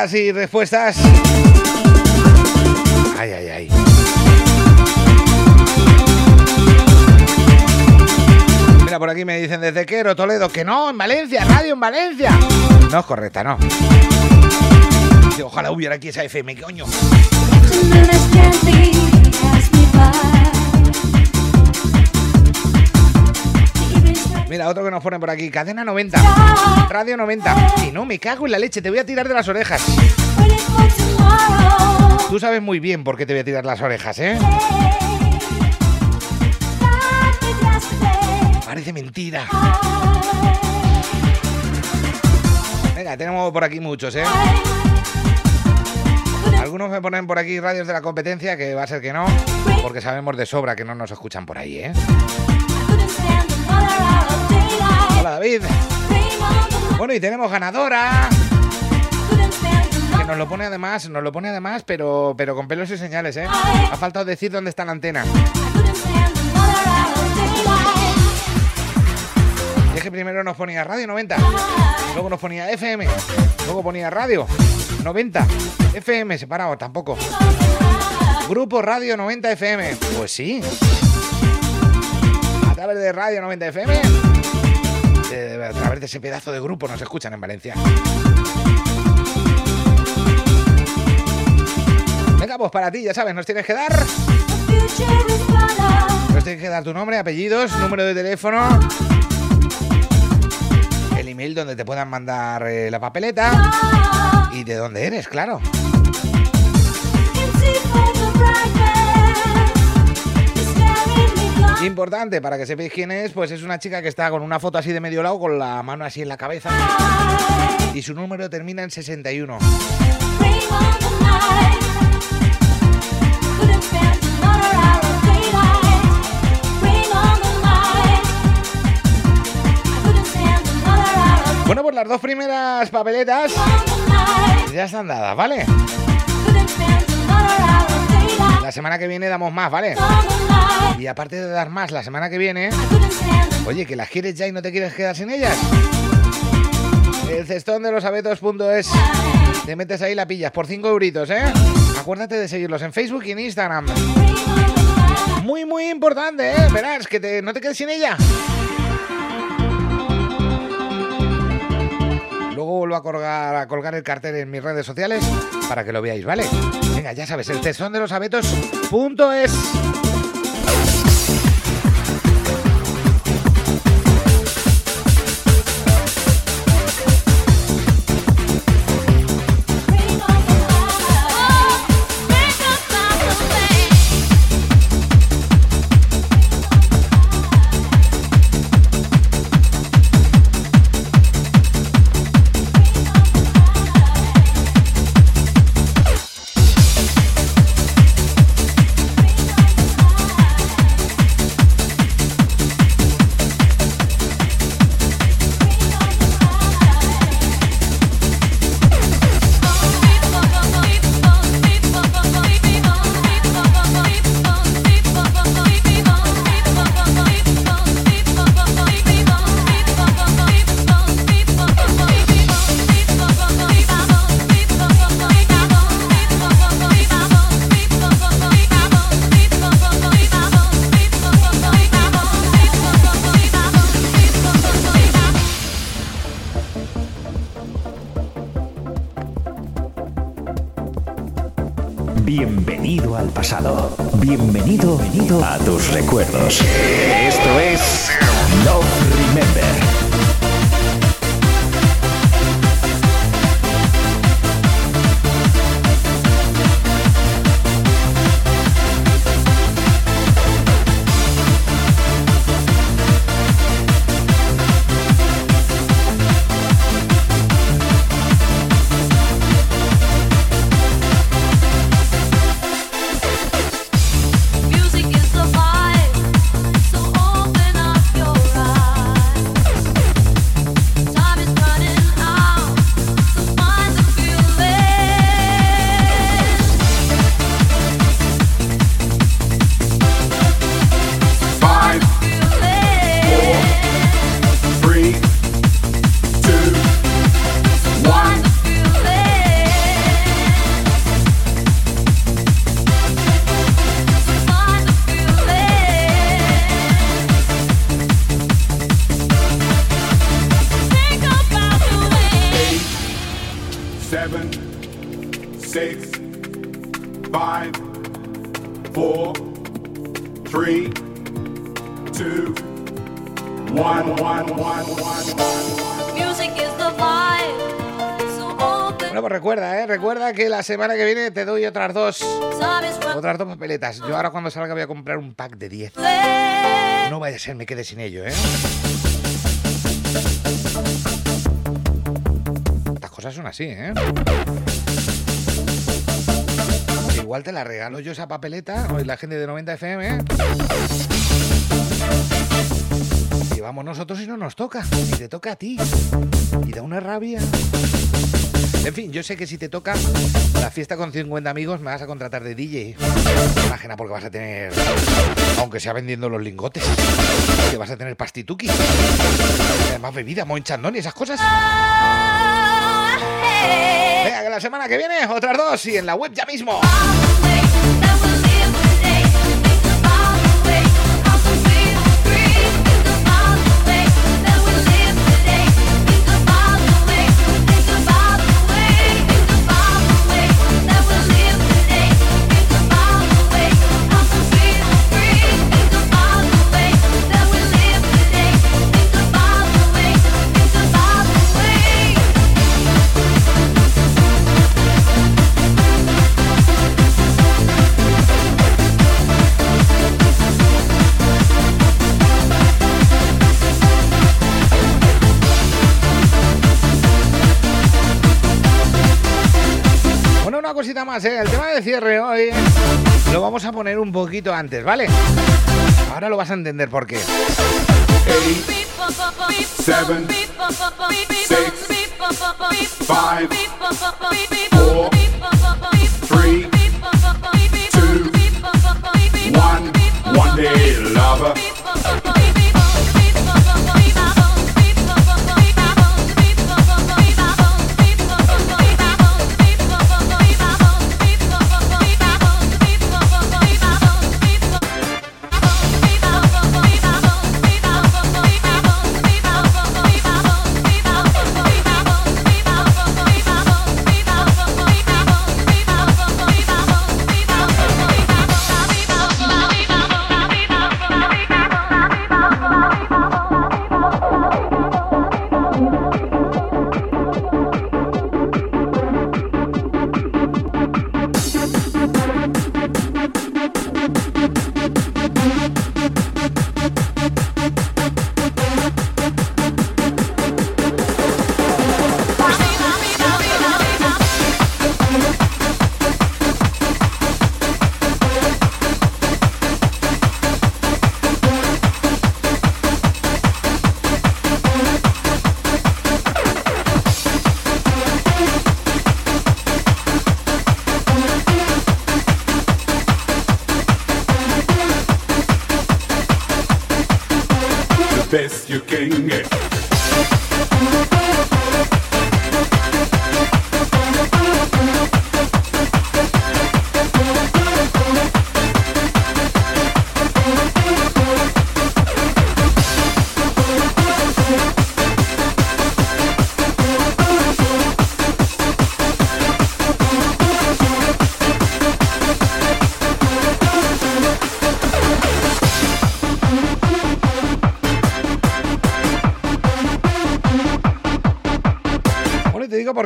[0.08, 0.96] Y respuestas.
[3.18, 3.70] Ay, ay, ay.
[8.86, 12.32] Mira, por aquí me dicen desde Quero, Toledo, que no, en Valencia, radio en Valencia.
[12.90, 13.58] No es correcta, no.
[15.44, 16.86] Ojalá hubiera aquí esa FM, coño.
[24.60, 27.76] Mira, otro que nos pone por aquí, cadena 90, radio 90.
[27.88, 29.82] Y no, me cago en la leche, te voy a tirar de las orejas.
[32.30, 34.38] Tú sabes muy bien por qué te voy a tirar las orejas, ¿eh?
[38.66, 39.48] Parece mentira.
[42.94, 44.26] Venga, tenemos por aquí muchos, ¿eh?
[46.60, 49.26] Algunos me ponen por aquí radios de la competencia, que va a ser que no,
[49.82, 51.94] porque sabemos de sobra que no nos escuchan por ahí, ¿eh?
[55.20, 55.62] Hola David.
[56.98, 58.30] Bueno, y tenemos ganadora.
[60.18, 63.38] Que nos lo pone además, nos lo pone además, pero, pero con pelos y señales,
[63.38, 63.48] ¿eh?
[63.48, 65.24] Ha faltado decir dónde está la antena.
[69.94, 71.38] Y es que primero nos ponía radio 90,
[72.14, 73.08] luego nos ponía FM,
[73.66, 74.46] luego ponía radio
[75.04, 75.48] 90,
[75.94, 77.18] FM separado, tampoco.
[78.50, 80.62] Grupo Radio 90 FM, pues sí.
[82.70, 84.02] A través de Radio 90 FM,
[85.32, 87.74] eh, a través de ese pedazo de grupo nos escuchan en Valencia.
[92.40, 93.92] Venga, pues para ti, ya sabes, nos tienes que dar.
[96.34, 98.80] Nos tienes que dar tu nombre, apellidos, número de teléfono,
[101.18, 105.60] el email donde te puedan mandar eh, la papeleta y de dónde eres, claro.
[111.84, 114.78] Importante para que sepáis quién es, pues es una chica que está con una foto
[114.78, 116.70] así de medio lado, con la mano así en la cabeza.
[117.94, 119.58] Y su número termina en 61.
[131.66, 133.54] Bueno, pues las dos primeras papeletas
[134.74, 135.66] ya están dadas, ¿vale?
[138.70, 139.96] La semana que viene damos más, ¿vale?
[141.00, 142.70] Y aparte de dar más la semana que viene,
[143.66, 145.58] oye, que las quieres ya y no te quieres quedar sin ellas.
[147.32, 148.88] El cestón de los abetos.es.
[149.66, 151.52] Te metes ahí la pillas por 5 euritos, ¿eh?
[152.00, 153.88] Acuérdate de seguirlos en Facebook y en Instagram.
[155.42, 156.68] Muy, muy importante, ¿eh?
[156.72, 158.16] Verás, que te- no te quedes sin ella.
[162.80, 165.24] Vuelvo a colgar, a colgar el cartel en mis redes sociales
[165.68, 166.46] para que lo veáis, ¿vale?
[166.96, 170.09] Venga, ya sabes, el tesón de los abetos.es.
[330.70, 332.22] semana que viene te doy otras dos.
[332.22, 333.98] Otras dos papeletas.
[334.08, 335.94] Yo ahora cuando salga voy a comprar un pack de 10.
[337.10, 338.32] No vaya a ser me quede sin ello, ¿eh?
[342.94, 343.96] Estas cosas son así, ¿eh?
[347.16, 350.20] Igual te la regalo yo esa papeleta, hoy la gente de 90 FM.
[353.56, 354.86] Y vamos nosotros y no nos toca.
[355.12, 355.78] Y te toca a ti.
[356.68, 357.40] Y da una rabia.
[358.90, 359.94] En fin, yo sé que si te toca
[360.60, 362.96] la fiesta con 50 amigos me vas a contratar de DJ.
[363.68, 364.74] Imagina porque vas a tener,
[365.60, 366.84] aunque sea vendiendo los lingotes,
[367.70, 368.68] que vas a tener pastituki.
[369.90, 371.40] Además bebida, monchandón y esas cosas.
[374.24, 376.82] Venga, que la semana que viene otras dos y en la web ya mismo.
[421.18, 421.40] ¿Eh?
[421.42, 422.50] El tema de cierre hoy
[423.34, 425.08] lo vamos a poner un poquito antes, ¿vale?
[426.14, 427.18] Ahora lo vas a entender por qué.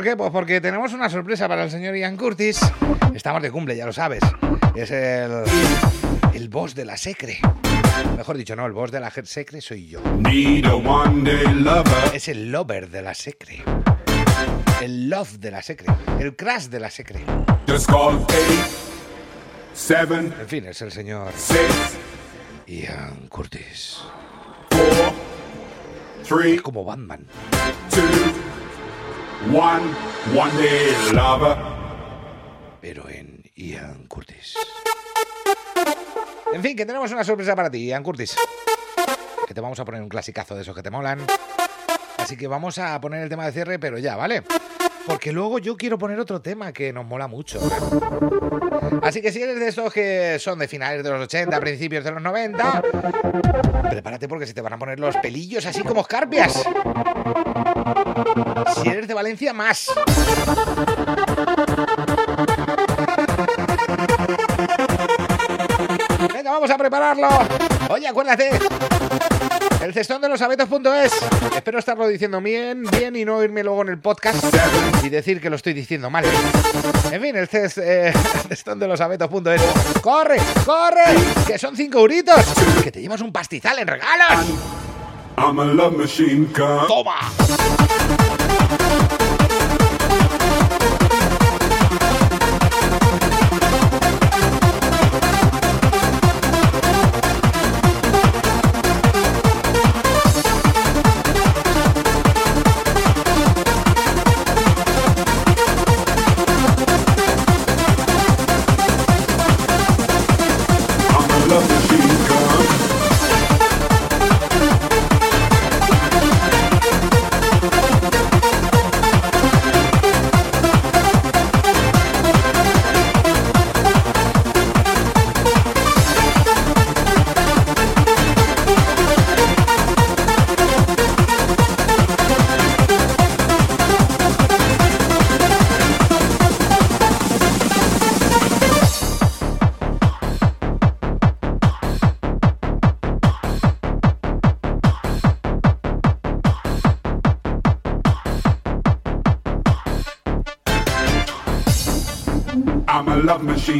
[0.04, 2.60] Qué, pues porque tenemos una sorpresa para el señor Ian Curtis.
[3.14, 4.20] Estamos de cumple, ya lo sabes.
[4.76, 5.44] Es el,
[6.34, 7.40] el boss de la secre.
[8.16, 10.00] Mejor dicho, no, el boss de la secre soy yo.
[10.18, 12.14] Need a one day lover.
[12.14, 13.64] Es el lover de la secre.
[14.82, 15.86] El love de la secre.
[16.20, 17.24] El crash de la secre.
[17.66, 18.66] Just call eight,
[19.72, 21.96] seven, En fin, es el señor six,
[22.66, 24.00] Ian Curtis.
[26.44, 27.26] Es como Batman.
[29.54, 29.94] One.
[30.36, 31.56] One day lover.
[32.80, 34.56] pero en Ian Curtis.
[36.52, 38.36] En fin, que tenemos una sorpresa para ti, Ian Curtis.
[39.46, 41.20] Que te vamos a poner un clasicazo de esos que te molan.
[42.18, 44.42] Así que vamos a poner el tema de cierre, pero ya, ¿vale?
[45.06, 47.60] Porque luego yo quiero poner otro tema que nos mola mucho.
[49.02, 52.10] Así que si eres de esos que son de finales de los 80, principios de
[52.10, 52.82] los 90,
[53.90, 56.64] prepárate porque se te van a poner los pelillos así como escarpias.
[58.82, 59.90] Si eres de Valencia, más.
[66.32, 67.28] Venga, vamos a prepararlo.
[67.90, 68.50] Oye, acuérdate.
[69.82, 71.12] El cestón de los abetos.es.
[71.54, 74.42] Espero estarlo diciendo bien, bien y no irme luego en el podcast
[75.02, 76.24] y decir que lo estoy diciendo mal.
[77.12, 78.12] En fin, el, ces- eh,
[78.48, 79.62] cestón de los abetos.es.
[80.00, 80.38] ¡Corre!
[80.64, 81.04] ¡Corre!
[81.46, 82.42] Que son cinco euritos.
[82.82, 84.46] Que te llevas un pastizal en regalos.
[85.36, 86.86] I'm a love machine, come.
[86.86, 88.23] ¡Toma!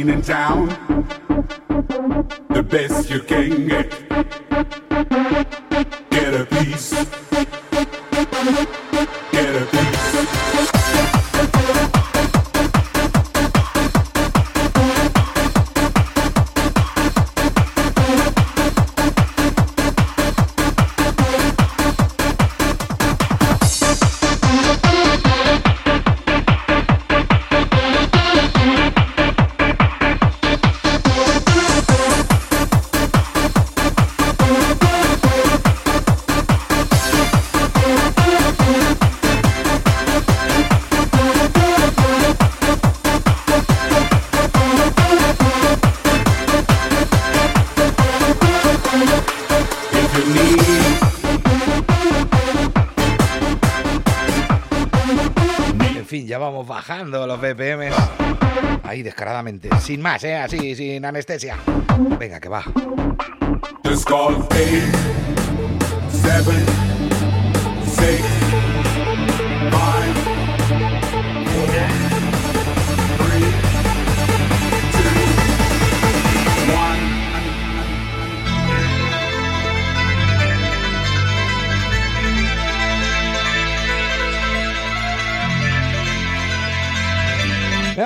[0.09, 0.67] In town.
[2.49, 3.54] The best you can
[59.85, 60.35] Sin más, ¿eh?
[60.35, 61.57] Así, sin anestesia.
[62.17, 62.63] Venga, que va.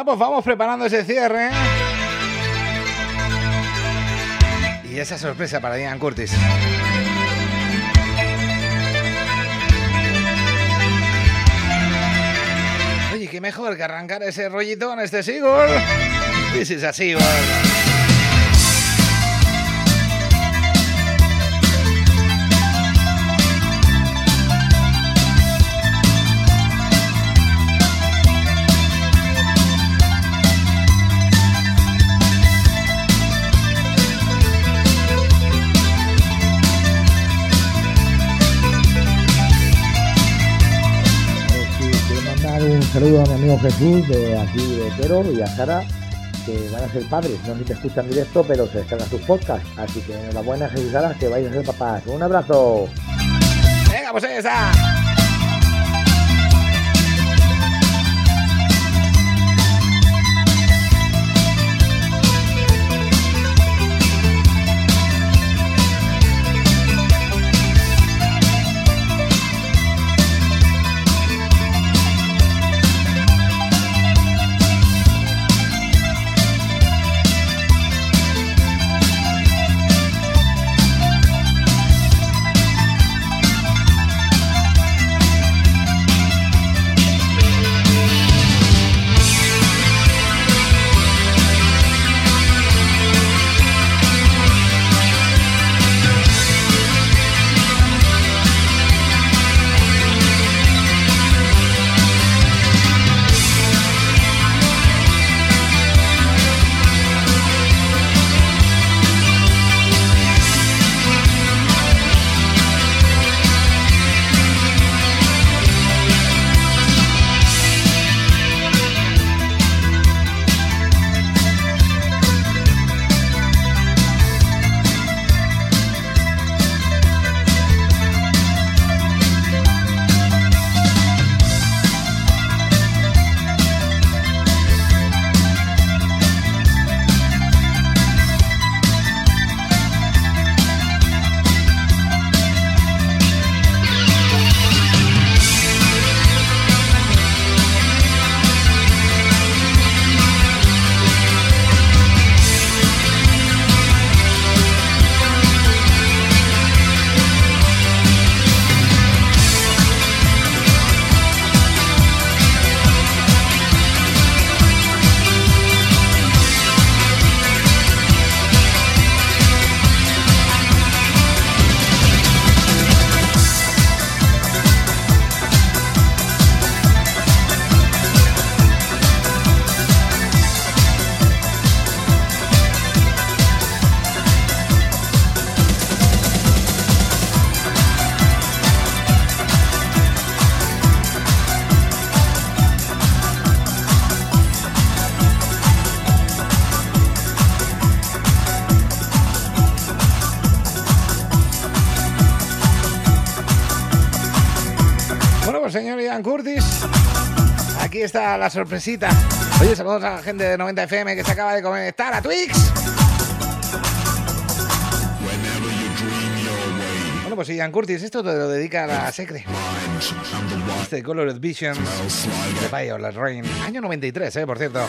[0.09, 1.51] Pues vamos preparando ese cierre.
[4.99, 6.33] Esa sorpresa para Ian Curtis.
[13.13, 15.69] Oye, qué mejor que arrancar ese rollito en este Seagull.
[16.53, 17.58] This is a Seagull.
[43.49, 45.83] Saludo a mi amigo Jesús de aquí de Teror y a Sara,
[46.45, 47.39] que van a ser padres.
[47.47, 49.67] No sé si te escuchan directo, pero se descargan sus podcasts.
[49.77, 52.03] Así que enhorabuena, Jesús Sara, que vais a ser papás.
[52.07, 52.87] Un abrazo.
[53.89, 54.98] Venga, pues ahí
[208.39, 209.09] la sorpresita.
[209.61, 212.71] Oye, saludos a la gente de 90 FM que se acaba de conectar a Twix.
[217.21, 219.45] Bueno, pues Ian Curtis, esto te lo dedica a la Secre.
[220.81, 223.45] Este Colored Vision de Violet Rain.
[223.65, 224.79] Año 93, eh, por cierto.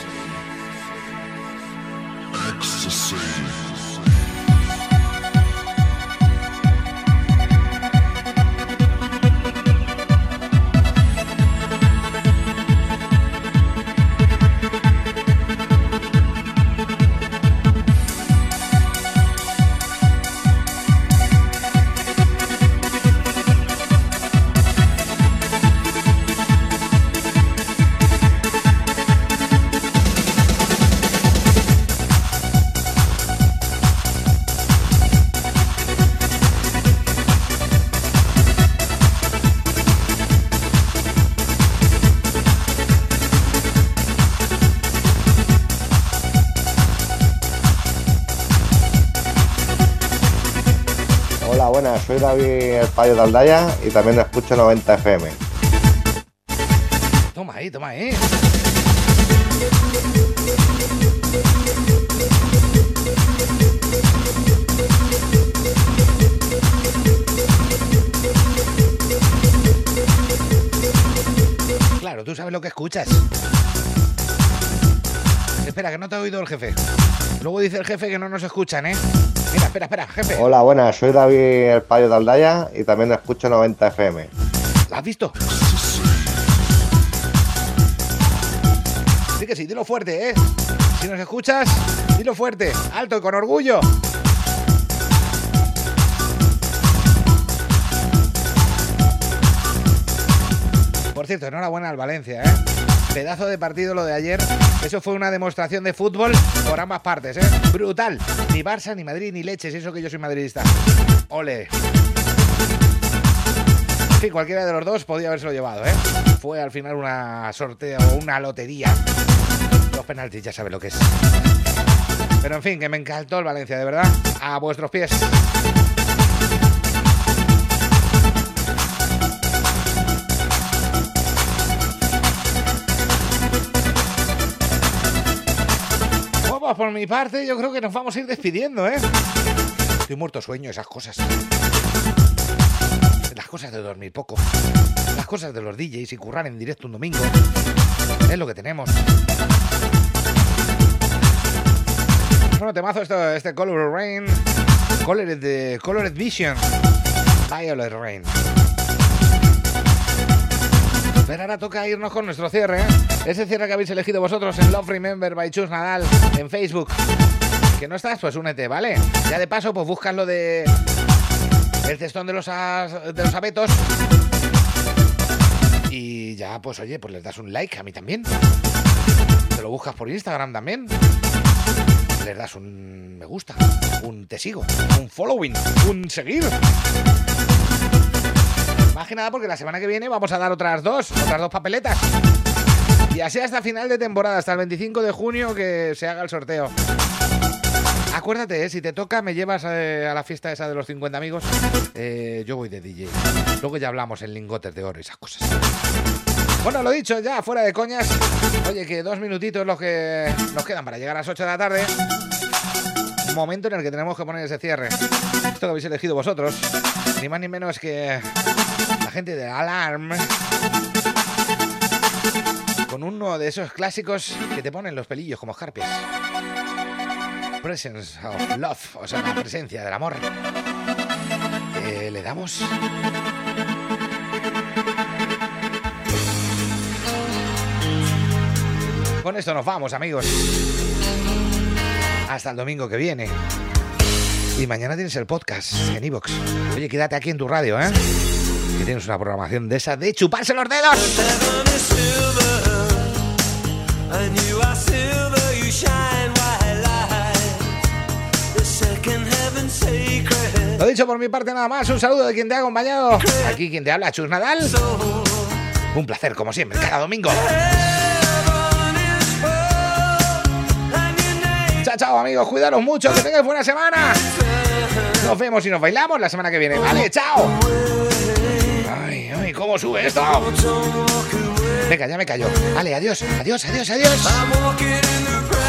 [52.21, 55.31] David el Payo de Aldaya y también escucho 90 FM.
[57.35, 58.11] Toma ahí, toma ahí.
[72.01, 73.09] Claro, tú sabes lo que escuchas.
[75.67, 76.75] Espera, que no te ha oído el jefe.
[77.41, 78.97] Luego dice el jefe que no nos escuchan, ¿eh?
[79.53, 80.37] Mira, espera, espera, jefe.
[80.37, 84.29] Hola, buenas, soy David el Payo de Aldaya y también escucho 90 FM.
[84.91, 85.33] ¿La has visto?
[89.39, 90.35] Sí que sí, dilo fuerte, ¿eh?
[91.01, 91.69] Si nos escuchas,
[92.19, 93.81] dilo fuerte, alto y con orgullo.
[101.15, 102.90] Por cierto, enhorabuena al Valencia, ¿eh?
[103.15, 104.41] Pedazo de partido lo de ayer.
[104.85, 106.33] Eso fue una demostración de fútbol
[106.69, 107.51] por ambas partes, ¿eh?
[107.73, 108.19] Brutal.
[108.53, 109.75] Ni Barça, ni Madrid, ni leches.
[109.75, 110.63] Eso que yo soy madridista.
[111.29, 111.69] Ole.
[114.21, 115.93] Fin, cualquiera de los dos podía haberse llevado, ¿eh?
[116.41, 118.95] Fue al final una sorteo o una lotería.
[119.97, 120.99] Los penaltis, ya sabes lo que es.
[122.43, 124.07] Pero en fin, que me encantó el Valencia, de verdad.
[124.41, 125.11] A vuestros pies.
[136.77, 138.97] Por mi parte, yo creo que nos vamos a ir despidiendo, ¿eh?
[140.01, 141.17] Estoy muerto sueño, esas cosas.
[143.35, 144.37] Las cosas de dormir poco.
[145.17, 147.19] Las cosas de los DJs y currar en directo un domingo.
[148.31, 148.91] Es lo que tenemos.
[152.59, 154.27] Bueno, temazo esto, este Color Rain.
[155.05, 156.57] Colored, de Colored Vision.
[157.51, 158.23] Violet Rain.
[161.31, 162.87] Pero ahora toca irnos con nuestro cierre, ¿eh?
[163.25, 166.03] Ese cierre que habéis elegido vosotros en Love Remember by Chus Nadal
[166.37, 166.91] en Facebook.
[167.79, 168.97] Que no estás, pues únete, ¿vale?
[169.31, 170.65] Ya de paso, pues buscas lo de
[171.89, 173.71] el cestón de los, as- de los abetos.
[175.91, 178.25] Y ya, pues oye, pues les das un like a mí también.
[179.55, 180.87] Te lo buscas por Instagram también.
[182.25, 183.55] Les das un me gusta,
[184.03, 184.65] un te sigo,
[184.99, 185.55] un following,
[185.89, 186.43] un seguir.
[189.01, 191.49] Más que nada porque la semana que viene vamos a dar otras dos, otras dos
[191.49, 191.97] papeletas.
[193.15, 196.29] Y así hasta final de temporada, hasta el 25 de junio que se haga el
[196.29, 196.69] sorteo.
[198.15, 198.69] Acuérdate, ¿eh?
[198.69, 201.45] si te toca, me llevas eh, a la fiesta esa de los 50 amigos.
[201.95, 203.09] Eh, yo voy de DJ.
[203.63, 205.49] Luego ya hablamos en lingotes de oro y esas cosas.
[206.63, 208.07] Bueno, lo dicho, ya fuera de coñas.
[208.69, 211.57] Oye, que dos minutitos los que nos quedan para llegar a las 8 de la
[211.57, 211.87] tarde.
[213.35, 214.89] Momento en el que tenemos que poner ese cierre.
[214.89, 216.55] Esto que habéis elegido vosotros.
[217.23, 218.21] Ni más ni menos que
[219.11, 220.11] gente de Alarm.
[222.89, 225.89] Con uno de esos clásicos que te ponen los pelillos como escarpias.
[227.63, 230.17] Presence of Love, o sea, la presencia del amor.
[231.85, 232.63] Eh, ¿Le damos?
[239.23, 240.27] Con esto nos vamos, amigos.
[242.29, 243.29] Hasta el domingo que viene.
[244.59, 246.31] Y mañana tienes el podcast en iVoox.
[246.77, 247.91] Oye, quédate aquí en tu radio, ¿eh?
[248.81, 250.97] Que tienes una programación de esa de chuparse los dedos.
[260.79, 261.91] Lo dicho por mi parte nada más.
[261.91, 263.19] Un saludo de quien te ha acompañado.
[263.47, 264.67] Aquí quien te habla, Chus Nadal.
[265.95, 267.29] Un placer, como siempre, cada domingo.
[271.85, 272.49] Chao, chao, amigos.
[272.49, 273.13] Cuidaros mucho.
[273.13, 274.15] Que tengáis buena semana.
[275.27, 276.79] Nos vemos y nos bailamos la semana que viene.
[276.79, 278.10] Vale, chao.
[279.71, 280.21] ¿Cómo sube esto?
[281.89, 282.49] Venga, ya me callo.
[282.75, 285.60] Vale, adiós, adiós, adiós, adiós.